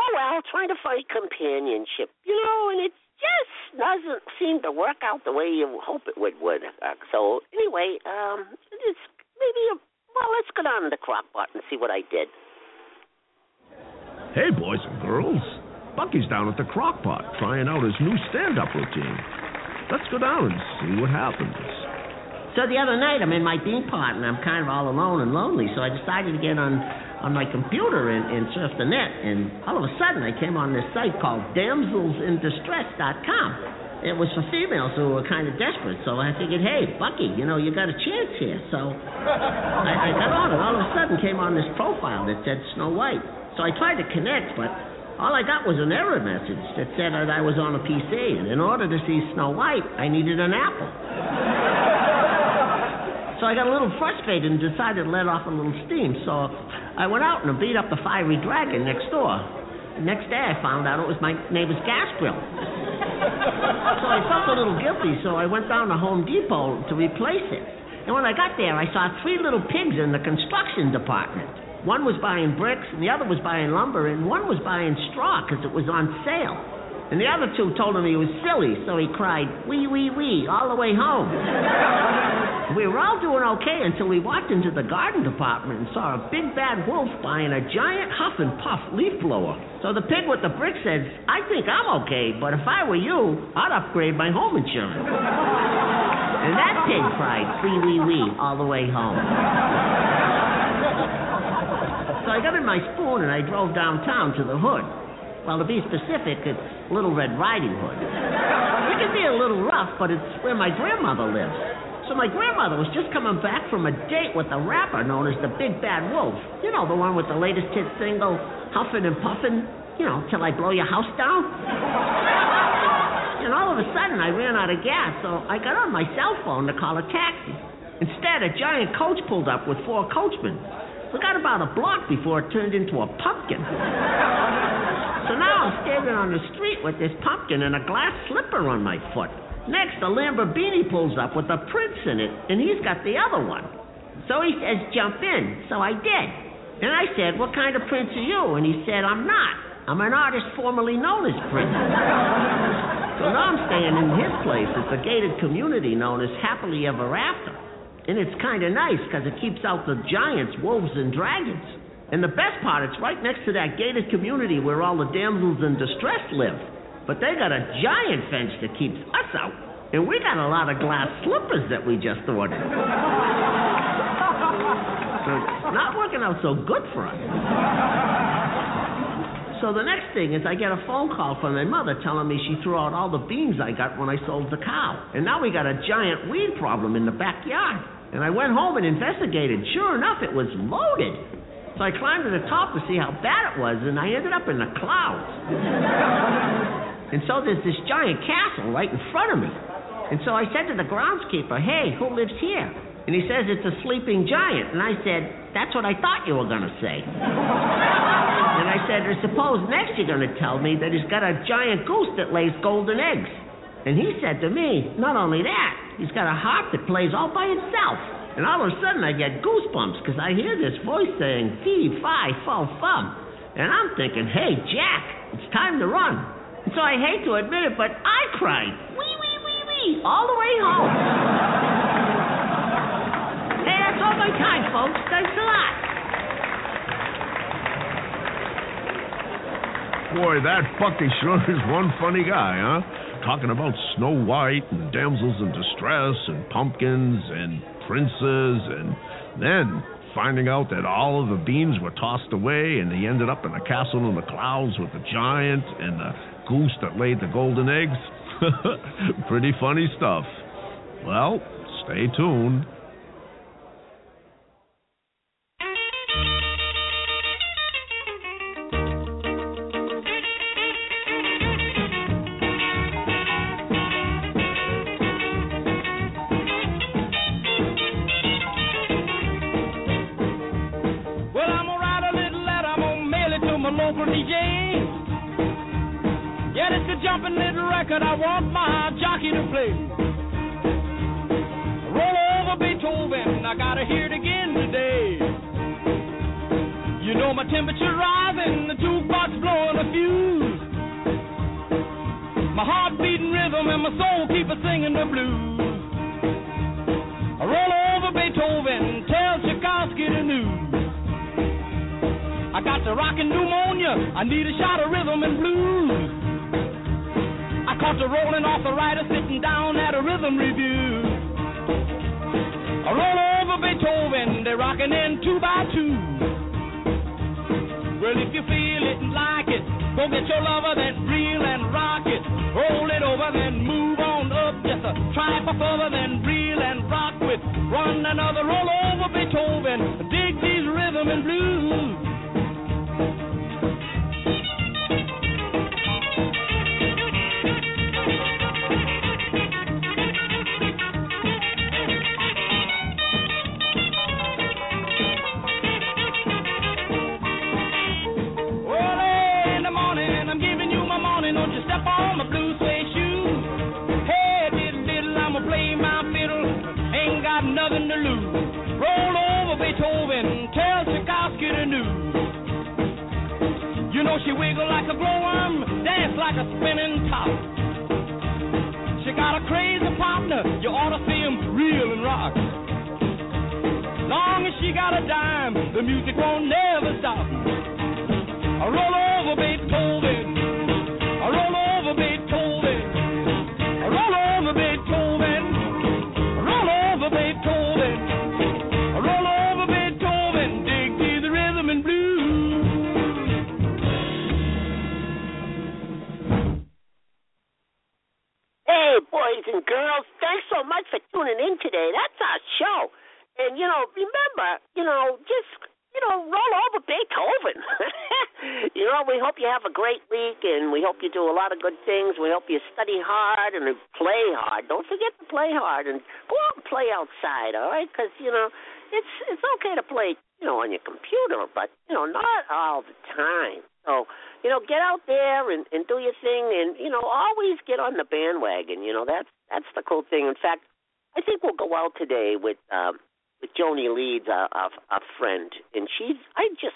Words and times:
oh 0.01 0.11
well, 0.16 0.40
trying 0.48 0.72
to 0.72 0.78
find 0.80 1.05
companionship. 1.12 2.09
You 2.24 2.32
know, 2.32 2.72
and 2.72 2.80
it 2.88 2.92
just 3.20 3.76
doesn't 3.76 4.24
seem 4.40 4.64
to 4.64 4.72
work 4.72 5.05
out 5.05 5.24
the 5.28 5.32
way 5.32 5.53
you 5.53 5.68
hope 5.84 6.09
it 6.09 6.16
would. 6.16 6.40
Would 6.40 6.64
uh, 6.64 6.96
so 7.12 7.44
anyway, 7.53 8.01
um, 8.09 8.48
it's 8.72 9.05
maybe 9.36 9.62
a, 9.72 9.76
well, 10.16 10.28
let's 10.32 10.48
go 10.57 10.64
down 10.64 10.88
to 10.88 10.90
the 10.90 11.01
crock 11.01 11.28
pot 11.32 11.53
and 11.53 11.62
see 11.68 11.76
what 11.76 11.92
I 11.92 12.01
did. 12.09 12.28
Hey, 14.32 14.48
boys 14.51 14.80
and 14.88 15.01
girls. 15.03 15.42
Bucky's 15.96 16.26
down 16.30 16.48
at 16.48 16.57
the 16.57 16.64
crock 16.70 17.03
pot 17.03 17.20
trying 17.38 17.68
out 17.68 17.82
his 17.82 17.94
new 18.01 18.14
stand 18.30 18.59
up 18.59 18.72
routine. 18.74 19.18
Let's 19.90 20.07
go 20.11 20.18
down 20.18 20.48
and 20.48 20.61
see 20.80 21.01
what 21.03 21.11
happens. 21.11 21.89
So 22.59 22.66
the 22.66 22.78
other 22.78 22.98
night, 22.98 23.22
I'm 23.22 23.32
in 23.32 23.44
my 23.46 23.62
bean 23.62 23.86
pot, 23.86 24.16
and 24.18 24.26
I'm 24.26 24.42
kind 24.42 24.64
of 24.64 24.68
all 24.68 24.90
alone 24.90 25.22
and 25.22 25.30
lonely. 25.30 25.70
So 25.74 25.82
I 25.82 25.88
decided 25.90 26.32
to 26.34 26.42
get 26.42 26.59
on 26.59 26.82
on 27.20 27.36
my 27.36 27.44
computer 27.44 28.09
and, 28.11 28.32
and 28.32 28.48
surf 28.57 28.72
the 28.80 28.88
net. 28.88 29.12
And 29.12 29.53
all 29.68 29.76
of 29.76 29.84
a 29.84 29.92
sudden, 30.01 30.24
I 30.24 30.32
came 30.40 30.57
on 30.57 30.72
this 30.72 30.88
site 30.96 31.12
called 31.20 31.44
DamselsInDistress.com. 31.53 34.01
It 34.01 34.16
was 34.16 34.32
for 34.32 34.40
females 34.48 34.96
who 34.96 35.12
were 35.12 35.28
kind 35.28 35.44
of 35.44 35.61
desperate. 35.61 36.01
So 36.09 36.16
I 36.16 36.32
figured, 36.40 36.64
hey, 36.64 36.96
Bucky, 36.96 37.36
you 37.36 37.44
know, 37.44 37.61
you 37.61 37.76
got 37.76 37.92
a 37.92 37.96
chance 38.01 38.32
here. 38.40 38.57
So 38.72 38.96
I, 38.96 40.09
I 40.09 40.16
got 40.16 40.32
on, 40.32 40.57
and 40.57 40.61
all 40.64 40.72
of 40.72 40.80
a 40.80 40.88
sudden 40.96 41.20
came 41.20 41.36
on 41.36 41.53
this 41.53 41.68
profile 41.76 42.24
that 42.24 42.40
said 42.48 42.57
Snow 42.72 42.88
White. 42.88 43.20
So 43.61 43.68
I 43.68 43.76
tried 43.76 44.01
to 44.01 44.09
connect, 44.16 44.57
but 44.57 44.72
all 45.21 45.37
I 45.37 45.45
got 45.45 45.68
was 45.68 45.77
an 45.77 45.93
error 45.93 46.16
message 46.16 46.64
that 46.81 46.89
said 46.97 47.12
that 47.12 47.29
I 47.29 47.45
was 47.45 47.61
on 47.61 47.77
a 47.77 47.83
PC, 47.85 48.41
and 48.41 48.49
in 48.49 48.57
order 48.57 48.89
to 48.89 48.99
see 49.05 49.21
Snow 49.37 49.53
White, 49.53 49.85
I 50.01 50.09
needed 50.09 50.41
an 50.41 50.57
apple. 50.57 50.89
So 53.37 53.45
I 53.45 53.53
got 53.53 53.68
a 53.68 53.73
little 53.73 53.93
frustrated 54.01 54.49
and 54.49 54.57
decided 54.57 55.05
to 55.05 55.12
let 55.12 55.29
off 55.29 55.45
a 55.45 55.53
little 55.53 55.77
steam. 55.85 56.16
So 56.25 56.49
I 56.97 57.05
went 57.05 57.21
out 57.21 57.45
and 57.45 57.53
beat 57.61 57.77
up 57.77 57.93
the 57.93 58.01
fiery 58.01 58.41
dragon 58.41 58.89
next 58.89 59.12
door. 59.12 59.37
The 60.01 60.05
next 60.09 60.33
day 60.33 60.41
I 60.41 60.57
found 60.64 60.89
out 60.89 61.05
it 61.05 61.09
was 61.09 61.21
my 61.21 61.37
neighbor's 61.53 61.81
gas 61.85 62.09
grill. 62.16 62.41
So 62.41 64.07
I 64.09 64.25
felt 64.25 64.49
a 64.49 64.57
little 64.57 64.81
guilty, 64.81 65.21
so 65.21 65.37
I 65.37 65.45
went 65.45 65.68
down 65.68 65.93
to 65.93 66.01
Home 66.01 66.25
Depot 66.25 66.81
to 66.89 66.97
replace 66.97 67.45
it. 67.53 67.64
And 68.09 68.16
when 68.16 68.25
I 68.25 68.33
got 68.33 68.57
there, 68.57 68.73
I 68.73 68.89
saw 68.97 69.12
three 69.21 69.37
little 69.37 69.61
pigs 69.68 70.01
in 70.01 70.16
the 70.16 70.23
construction 70.25 70.89
department. 70.97 71.60
One 71.85 72.05
was 72.05 72.16
buying 72.20 72.57
bricks, 72.61 72.85
and 72.93 73.01
the 73.01 73.09
other 73.09 73.24
was 73.24 73.41
buying 73.41 73.72
lumber, 73.72 74.12
and 74.12 74.28
one 74.28 74.45
was 74.45 74.61
buying 74.61 74.93
straw 75.12 75.45
because 75.45 75.64
it 75.64 75.72
was 75.72 75.89
on 75.89 76.12
sale. 76.28 76.57
And 77.11 77.18
the 77.18 77.26
other 77.26 77.51
two 77.57 77.74
told 77.74 77.97
him 77.97 78.07
he 78.07 78.14
was 78.14 78.31
silly, 78.47 78.78
so 78.87 78.95
he 79.01 79.11
cried, 79.16 79.49
wee, 79.66 79.91
wee, 79.91 80.14
wee, 80.14 80.47
all 80.47 80.70
the 80.70 80.78
way 80.78 80.95
home. 80.95 81.26
We 82.70 82.87
were 82.87 83.03
all 83.03 83.18
doing 83.18 83.43
okay 83.59 83.83
until 83.83 84.07
we 84.07 84.22
walked 84.22 84.53
into 84.55 84.70
the 84.70 84.87
garden 84.87 85.26
department 85.26 85.81
and 85.83 85.89
saw 85.91 86.14
a 86.14 86.31
big 86.31 86.55
bad 86.55 86.87
wolf 86.87 87.11
buying 87.18 87.51
a 87.51 87.59
giant 87.66 88.14
huff 88.14 88.39
and 88.39 88.55
puff 88.62 88.95
leaf 88.95 89.18
blower. 89.18 89.59
So 89.83 89.91
the 89.91 90.07
pig 90.07 90.31
with 90.31 90.39
the 90.39 90.55
brick 90.55 90.78
says, 90.87 91.03
I 91.26 91.43
think 91.51 91.66
I'm 91.66 92.07
okay, 92.07 92.31
but 92.39 92.55
if 92.55 92.62
I 92.62 92.87
were 92.87 92.95
you, 92.95 93.51
I'd 93.59 93.74
upgrade 93.74 94.14
my 94.14 94.31
home 94.31 94.55
insurance. 94.55 95.03
And 96.41 96.57
that 96.57 96.89
pig 96.89 97.05
cried, 97.20 97.61
wee, 97.61 97.78
wee, 97.85 98.01
wee, 98.01 98.24
all 98.41 98.57
the 98.57 98.64
way 98.64 98.89
home. 98.89 99.18
So 102.25 102.29
I 102.29 102.39
got 102.45 102.53
in 102.53 102.68
my 102.68 102.77
spoon 102.93 103.25
and 103.25 103.33
I 103.33 103.41
drove 103.41 103.73
downtown 103.75 104.37
to 104.37 104.45
the 104.45 104.57
hood. 104.57 104.85
Well, 105.49 105.57
to 105.57 105.64
be 105.64 105.81
specific, 105.89 106.45
it's 106.45 106.61
Little 106.93 107.16
Red 107.16 107.33
Riding 107.41 107.73
Hood. 107.73 107.97
It 107.97 108.97
can 109.01 109.12
be 109.16 109.25
a 109.25 109.33
little 109.33 109.64
rough, 109.64 109.97
but 109.97 110.12
it's 110.12 110.31
where 110.45 110.53
my 110.53 110.68
grandmother 110.68 111.33
lives. 111.33 111.57
So 112.12 112.18
my 112.18 112.29
grandmother 112.29 112.77
was 112.77 112.91
just 112.93 113.09
coming 113.14 113.41
back 113.41 113.64
from 113.73 113.89
a 113.89 113.95
date 114.12 114.37
with 114.37 114.53
a 114.53 114.61
rapper 114.61 115.01
known 115.01 115.33
as 115.33 115.39
the 115.41 115.49
Big 115.57 115.81
Bad 115.81 116.12
Wolf. 116.12 116.37
You 116.61 116.75
know, 116.75 116.85
the 116.85 116.99
one 116.99 117.16
with 117.16 117.25
the 117.31 117.39
latest 117.39 117.73
hit 117.73 117.89
single, 117.97 118.37
Huffin' 118.77 119.07
and 119.07 119.16
Puffin', 119.25 119.64
you 119.97 120.05
know, 120.05 120.21
till 120.29 120.45
I 120.45 120.53
blow 120.53 120.77
your 120.77 120.91
house 120.91 121.09
down. 121.16 121.49
And 123.41 123.55
all 123.57 123.73
of 123.73 123.81
a 123.81 123.87
sudden, 123.97 124.21
I 124.21 124.29
ran 124.29 124.61
out 124.61 124.68
of 124.68 124.85
gas, 124.85 125.16
so 125.25 125.41
I 125.49 125.57
got 125.57 125.73
on 125.73 125.89
my 125.89 126.05
cell 126.12 126.37
phone 126.45 126.68
to 126.68 126.77
call 126.77 127.01
a 127.01 127.07
taxi. 127.09 127.57
Instead, 128.05 128.45
a 128.45 128.53
giant 128.61 128.93
coach 129.01 129.16
pulled 129.29 129.49
up 129.49 129.64
with 129.64 129.81
four 129.89 130.05
coachmen. 130.12 130.61
We 131.13 131.19
got 131.19 131.35
about 131.35 131.61
a 131.63 131.75
block 131.75 132.09
before 132.09 132.41
it 132.41 132.53
turned 132.55 132.75
into 132.75 133.03
a 133.03 133.09
pumpkin. 133.19 133.59
So 135.27 135.33
now 135.39 135.55
I'm 135.67 135.75
standing 135.87 136.15
on 136.15 136.31
the 136.31 136.43
street 136.55 136.83
with 136.83 136.99
this 136.99 137.11
pumpkin 137.23 137.63
and 137.67 137.75
a 137.75 137.83
glass 137.87 138.15
slipper 138.31 138.67
on 138.71 138.83
my 138.83 138.99
foot. 139.15 139.31
Next, 139.67 139.99
a 140.03 140.11
Lamborghini 140.11 140.89
pulls 140.91 141.19
up 141.19 141.37
with 141.37 141.47
a 141.51 141.59
prince 141.71 141.99
in 142.07 142.19
it, 142.19 142.33
and 142.51 142.59
he's 142.59 142.83
got 142.83 143.03
the 143.05 143.15
other 143.19 143.43
one. 143.45 143.63
So 144.31 144.43
he 144.43 144.55
says, 144.59 144.91
jump 144.95 145.19
in. 145.23 145.67
So 145.69 145.83
I 145.83 145.95
did. 145.95 146.27
And 146.81 146.91
I 146.91 147.05
said, 147.13 147.39
what 147.39 147.55
kind 147.55 147.77
of 147.77 147.83
prince 147.91 148.09
are 148.15 148.25
you? 148.25 148.55
And 148.57 148.65
he 148.65 148.83
said, 148.89 149.05
I'm 149.05 149.27
not. 149.27 149.71
I'm 149.91 150.01
an 150.01 150.15
artist 150.15 150.47
formerly 150.57 150.97
known 150.97 151.27
as 151.27 151.35
Prince. 151.51 151.75
so 153.19 153.25
now 153.27 153.53
I'm 153.53 153.61
staying 153.67 153.97
in 153.99 154.09
his 154.23 154.33
place. 154.47 154.71
It's 154.71 154.93
a 154.95 155.03
gated 155.03 155.35
community 155.43 155.99
known 155.99 156.23
as 156.23 156.31
Happily 156.41 156.87
Ever 156.87 157.11
After. 157.11 157.53
And 158.11 158.19
it's 158.19 158.35
kind 158.43 158.59
of 158.67 158.75
nice 158.75 158.99
because 159.07 159.23
it 159.23 159.39
keeps 159.39 159.63
out 159.63 159.87
the 159.87 159.95
giants, 160.11 160.59
wolves, 160.67 160.91
and 160.99 161.15
dragons. 161.15 161.63
And 162.11 162.19
the 162.19 162.35
best 162.35 162.59
part, 162.59 162.83
it's 162.83 162.99
right 162.99 163.15
next 163.23 163.47
to 163.47 163.55
that 163.55 163.79
gated 163.79 164.11
community 164.11 164.59
where 164.59 164.83
all 164.83 164.99
the 164.99 165.07
damsels 165.15 165.63
in 165.63 165.79
distress 165.79 166.19
live. 166.35 166.59
But 167.07 167.23
they 167.23 167.39
got 167.39 167.55
a 167.55 167.63
giant 167.79 168.27
fence 168.27 168.51
that 168.67 168.75
keeps 168.83 168.99
us 169.15 169.31
out. 169.39 169.55
And 169.95 170.11
we 170.11 170.19
got 170.19 170.43
a 170.43 170.51
lot 170.51 170.67
of 170.67 170.83
glass 170.83 171.07
slippers 171.23 171.71
that 171.71 171.87
we 171.87 172.03
just 172.03 172.27
ordered. 172.27 172.59
So 175.23 175.31
it's 175.31 175.71
not 175.71 175.95
working 175.95 176.27
out 176.27 176.43
so 176.43 176.59
good 176.67 176.83
for 176.91 177.07
us. 177.07 177.15
So 179.63 179.71
the 179.71 179.87
next 179.87 180.19
thing 180.19 180.35
is 180.35 180.43
I 180.43 180.59
get 180.59 180.75
a 180.75 180.83
phone 180.83 181.15
call 181.15 181.39
from 181.39 181.55
my 181.55 181.63
mother 181.63 181.95
telling 182.03 182.27
me 182.27 182.43
she 182.43 182.59
threw 182.67 182.75
out 182.75 182.91
all 182.91 183.07
the 183.07 183.23
beans 183.31 183.63
I 183.63 183.71
got 183.71 183.95
when 184.03 184.11
I 184.11 184.19
sold 184.27 184.51
the 184.51 184.59
cow. 184.59 185.15
And 185.15 185.25
now 185.25 185.39
we 185.39 185.55
got 185.55 185.67
a 185.67 185.79
giant 185.87 186.27
weed 186.27 186.59
problem 186.59 186.97
in 186.97 187.07
the 187.07 187.15
backyard. 187.15 187.99
And 188.13 188.25
I 188.25 188.31
went 188.31 188.53
home 188.53 188.77
and 188.77 188.87
investigated. 188.87 189.63
Sure 189.75 189.95
enough, 189.95 190.23
it 190.23 190.35
was 190.35 190.51
loaded. 190.67 191.15
So 191.79 191.87
I 191.87 191.95
climbed 191.95 192.27
to 192.27 192.33
the 192.35 192.45
top 192.51 192.75
to 192.75 192.81
see 192.91 192.99
how 192.99 193.15
bad 193.25 193.55
it 193.55 193.63
was, 193.63 193.79
and 193.81 193.97
I 193.97 194.11
ended 194.13 194.35
up 194.35 194.51
in 194.51 194.59
the 194.59 194.69
clouds. 194.77 195.31
and 197.15 197.23
so 197.31 197.41
there's 197.41 197.63
this 197.65 197.79
giant 197.87 198.21
castle 198.27 198.75
right 198.75 198.91
in 198.91 199.01
front 199.15 199.33
of 199.33 199.39
me. 199.39 199.49
And 200.11 200.19
so 200.27 200.35
I 200.35 200.45
said 200.51 200.67
to 200.69 200.75
the 200.75 200.85
groundskeeper, 200.85 201.57
hey, 201.63 201.95
who 201.95 202.11
lives 202.11 202.35
here? 202.43 202.67
And 203.07 203.15
he 203.15 203.25
says 203.31 203.47
it's 203.47 203.65
a 203.65 203.75
sleeping 203.87 204.27
giant. 204.27 204.75
And 204.75 204.83
I 204.83 204.93
said, 205.07 205.55
that's 205.55 205.73
what 205.73 205.87
I 205.87 205.95
thought 205.97 206.27
you 206.27 206.35
were 206.35 206.51
going 206.51 206.67
to 206.67 206.75
say. 206.83 207.01
and 207.01 208.67
I 208.69 208.79
said, 208.91 209.07
or 209.07 209.15
suppose 209.23 209.65
next 209.71 209.97
you're 209.97 210.11
going 210.11 210.27
to 210.27 210.35
tell 210.43 210.59
me 210.59 210.77
that 210.83 210.93
he's 210.93 211.07
got 211.09 211.23
a 211.23 211.41
giant 211.47 211.87
goose 211.87 212.13
that 212.19 212.35
lays 212.35 212.53
golden 212.61 213.01
eggs. 213.01 213.31
And 213.87 213.97
he 213.97 214.20
said 214.20 214.45
to 214.45 214.51
me, 214.53 214.93
not 215.01 215.16
only 215.16 215.41
that, 215.41 215.72
he's 215.97 216.12
got 216.12 216.28
a 216.28 216.37
harp 216.37 216.68
that 216.72 216.85
plays 216.85 217.16
all 217.16 217.33
by 217.33 217.49
itself. 217.49 217.99
And 218.37 218.45
all 218.45 218.61
of 218.61 218.68
a 218.68 218.76
sudden 218.78 219.01
I 219.01 219.16
get 219.16 219.41
goosebumps 219.41 220.05
because 220.05 220.20
I 220.20 220.37
hear 220.37 220.55
this 220.61 220.76
voice 220.85 221.09
saying, 221.16 221.64
fee, 221.64 221.99
fi, 222.05 222.31
fo, 222.45 222.68
fum. 222.76 223.05
And 223.57 223.72
I'm 223.72 223.97
thinking, 223.97 224.28
hey, 224.28 224.55
Jack, 224.68 225.03
it's 225.33 225.49
time 225.53 225.81
to 225.81 225.89
run. 225.89 226.14
And 226.64 226.72
so 226.76 226.81
I 226.85 227.01
hate 227.01 227.24
to 227.24 227.41
admit 227.41 227.72
it, 227.72 227.74
but 227.81 227.91
I 227.91 228.20
cried, 228.37 228.70
wee, 228.95 229.16
wee, 229.16 229.39
wee, 229.45 229.62
wee, 229.64 229.89
all 230.05 230.28
the 230.28 230.37
way 230.37 230.53
home. 230.61 230.93
hey, 233.64 233.78
that's 233.81 234.01
all 234.05 234.16
my 234.20 234.31
time, 234.37 234.62
folks. 234.76 235.01
Thanks 235.09 235.33
a 235.33 235.45
lot. 235.49 235.72
Boy, 240.20 240.37
that 240.43 240.68
Bucky 240.78 241.07
is 241.07 241.61
one 241.70 241.89
funny 241.99 242.24
guy, 242.28 242.59
huh? 242.61 243.01
Talking 243.25 243.51
about 243.51 243.75
Snow 243.97 244.11
White 244.25 244.64
and 244.73 244.93
damsels 244.93 245.37
in 245.41 245.53
distress 245.53 246.16
and 246.29 246.49
pumpkins 246.51 247.21
and 247.29 247.62
princes 247.87 248.59
and 248.81 248.97
then 249.39 249.83
finding 250.14 250.49
out 250.49 250.71
that 250.71 250.87
all 250.87 251.23
of 251.23 251.29
the 251.29 251.45
beans 251.45 251.77
were 251.83 251.91
tossed 251.93 252.33
away 252.33 252.81
and 252.81 252.91
he 252.91 253.07
ended 253.07 253.29
up 253.29 253.45
in 253.45 253.53
a 253.53 253.61
castle 253.61 254.09
in 254.09 254.16
the 254.16 254.23
clouds 254.23 254.73
with 254.79 254.91
the 254.93 255.05
giant 255.12 255.64
and 255.79 256.01
the 256.01 256.12
goose 256.49 256.73
that 256.83 256.97
laid 256.97 257.21
the 257.21 257.31
golden 257.33 257.68
eggs. 257.68 257.99
Pretty 259.29 259.53
funny 259.61 259.87
stuff. 259.97 260.25
Well, 261.05 261.41
stay 261.85 262.07
tuned. 262.16 262.64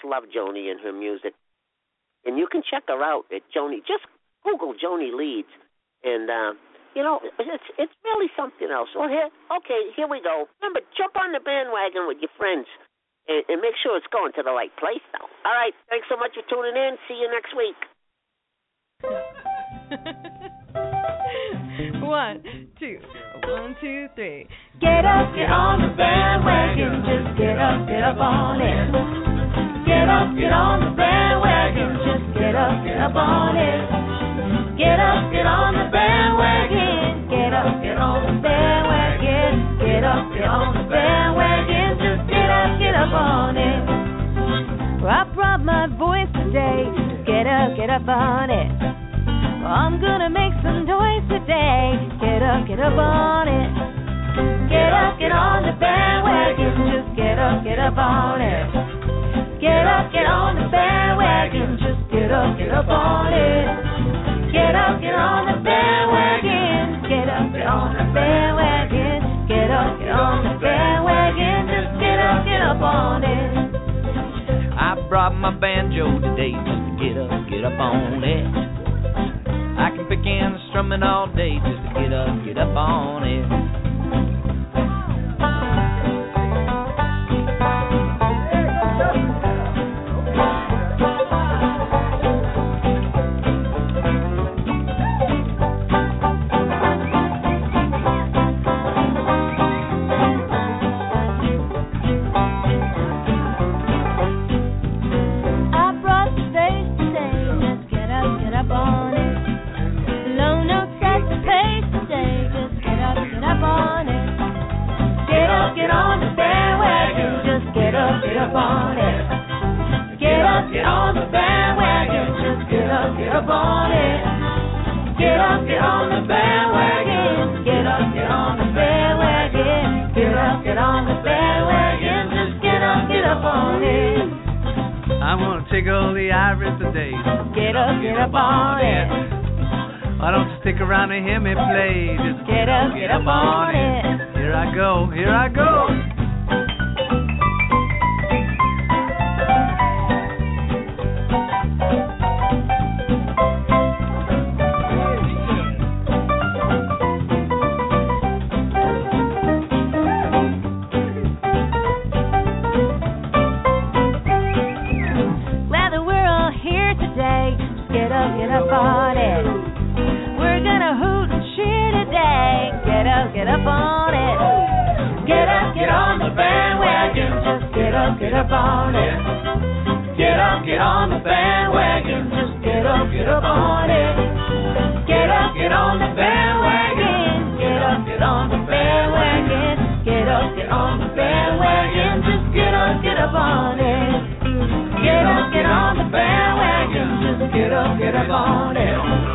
Love 0.09 0.23
Joni 0.29 0.71
and 0.71 0.79
her 0.81 0.93
music. 0.93 1.33
And 2.25 2.37
you 2.37 2.47
can 2.49 2.63
check 2.65 2.83
her 2.87 3.03
out 3.03 3.25
at 3.33 3.41
Joni. 3.55 3.79
Just 3.85 4.05
Google 4.43 4.73
Joni 4.73 5.13
Leeds, 5.13 5.49
and 6.03 6.29
uh, 6.29 6.53
you 6.93 7.03
know 7.03 7.19
it's 7.21 7.67
it's 7.77 7.93
really 8.03 8.29
something 8.37 8.69
else. 8.69 8.89
Well, 8.95 9.09
here, 9.09 9.29
okay, 9.57 9.93
here 9.95 10.07
we 10.07 10.21
go. 10.21 10.45
Remember, 10.61 10.81
jump 10.97 11.17
on 11.17 11.33
the 11.33 11.39
bandwagon 11.41 12.07
with 12.07 12.17
your 12.21 12.33
friends, 12.37 12.65
and, 13.27 13.43
and 13.49 13.61
make 13.61 13.73
sure 13.81 13.97
it's 13.97 14.09
going 14.13 14.33
to 14.37 14.43
the 14.43 14.53
right 14.53 14.73
place, 14.77 15.05
though. 15.13 15.29
All 15.45 15.53
right, 15.53 15.73
thanks 15.89 16.07
so 16.09 16.17
much 16.17 16.33
for 16.33 16.45
tuning 16.49 16.77
in. 16.77 16.97
See 17.09 17.17
you 17.17 17.29
next 17.29 17.53
week. 17.57 17.77
One, 22.05 22.41
two, 22.79 22.99
one, 23.43 23.75
two, 23.81 24.07
three. 24.15 24.47
Get 24.79 25.05
up, 25.05 25.33
get 25.35 25.49
on 25.49 25.81
the 25.81 25.89
bandwagon. 25.97 27.03
Just 27.03 27.37
get 27.37 27.57
up, 27.59 27.87
get 27.87 28.03
up 28.03 28.17
on 28.17 28.61
it. 28.61 29.34
Get 30.05 30.13
up, 30.13 30.37
get 30.37 30.53
on 30.53 30.85
the 30.85 30.91
bandwagon. 30.93 31.97
Just 32.05 32.37
get 32.37 32.53
up, 32.53 32.77
get 32.85 33.01
up 33.01 33.17
on 33.17 33.57
it. 33.57 34.77
Get 34.77 35.01
up, 35.01 35.33
get 35.33 35.49
on 35.49 35.73
the 35.73 35.89
bandwagon. 35.89 37.25
Get 37.25 37.49
up, 37.49 37.81
get 37.81 37.97
on 37.97 38.21
the 38.21 38.37
bandwagon. 38.37 39.81
Get 39.81 40.05
up, 40.05 40.29
get 40.29 40.45
on 40.45 40.77
the 40.77 40.85
bandwagon. 40.93 41.89
Just 41.97 42.21
get 42.29 42.49
up, 42.53 42.77
get 42.77 42.93
up 42.93 43.13
on 43.17 43.57
it. 43.57 43.81
I 45.09 45.25
brought 45.33 45.65
my 45.65 45.89
voice 45.97 46.29
today. 46.37 46.85
Get 47.25 47.49
up, 47.49 47.73
get 47.73 47.89
up 47.89 48.05
on 48.05 48.53
it. 48.53 48.69
I'm 49.65 49.97
gonna 49.97 50.29
make 50.29 50.53
some 50.61 50.85
noise 50.85 51.25
today. 51.33 51.97
Get 52.21 52.45
up, 52.45 52.69
get 52.69 52.77
up 52.77 52.93
on 52.93 53.49
it. 53.49 54.69
Get 54.69 54.93
up, 54.93 55.17
get 55.17 55.33
on 55.33 55.65
the 55.65 55.73
bandwagon. 55.81 56.93
Just 56.93 57.09
get 57.17 57.41
up, 57.41 57.65
get 57.65 57.81
up 57.81 57.97
on 57.97 58.45
it. 58.45 58.84
Get 59.75 59.87
up, 59.91 60.07
get 60.07 60.23
on 60.23 60.55
the 60.55 60.71
bandwagon. 60.71 61.75
Just 61.75 61.99
get 62.07 62.31
up, 62.31 62.55
get 62.55 62.71
up 62.71 62.87
on 62.87 63.27
it. 63.35 63.67
Get 64.55 64.71
up, 64.71 65.03
get 65.03 65.11
on 65.11 65.51
the 65.51 65.59
bandwagon. 65.59 67.03
Get 67.03 67.27
up, 67.27 67.51
get 67.51 67.67
on 67.67 67.91
the 67.91 68.07
bandwagon. 68.15 69.19
Get 69.51 69.67
up, 69.75 69.99
get 69.99 70.15
on 70.15 70.47
the 70.47 70.55
bandwagon. 70.63 71.67
Just 71.67 71.91
get 71.99 72.19
up, 72.23 72.47
get 72.47 72.63
up 72.63 72.79
on 72.79 73.27
it. 73.27 73.51
I 74.79 74.95
brought 75.11 75.35
my 75.35 75.51
banjo 75.51 76.23
today 76.23 76.55
just 76.55 76.79
to 76.79 76.91
get 76.95 77.19
up, 77.19 77.35
get 77.51 77.67
up 77.67 77.75
on 77.75 78.23
it. 78.23 78.47
I 79.75 79.91
can 79.91 80.07
pick 80.07 80.23
and 80.23 80.55
strumming 80.71 81.03
all 81.03 81.27
day 81.35 81.59
just 81.59 81.83
to 81.83 81.89
get 81.99 82.15
up, 82.15 82.31
get 82.47 82.57
up 82.57 82.71
on 82.79 83.27
it. 83.27 83.84
get 197.93 198.15
up 198.15 198.29
on 198.29 198.77
it. 198.77 199.34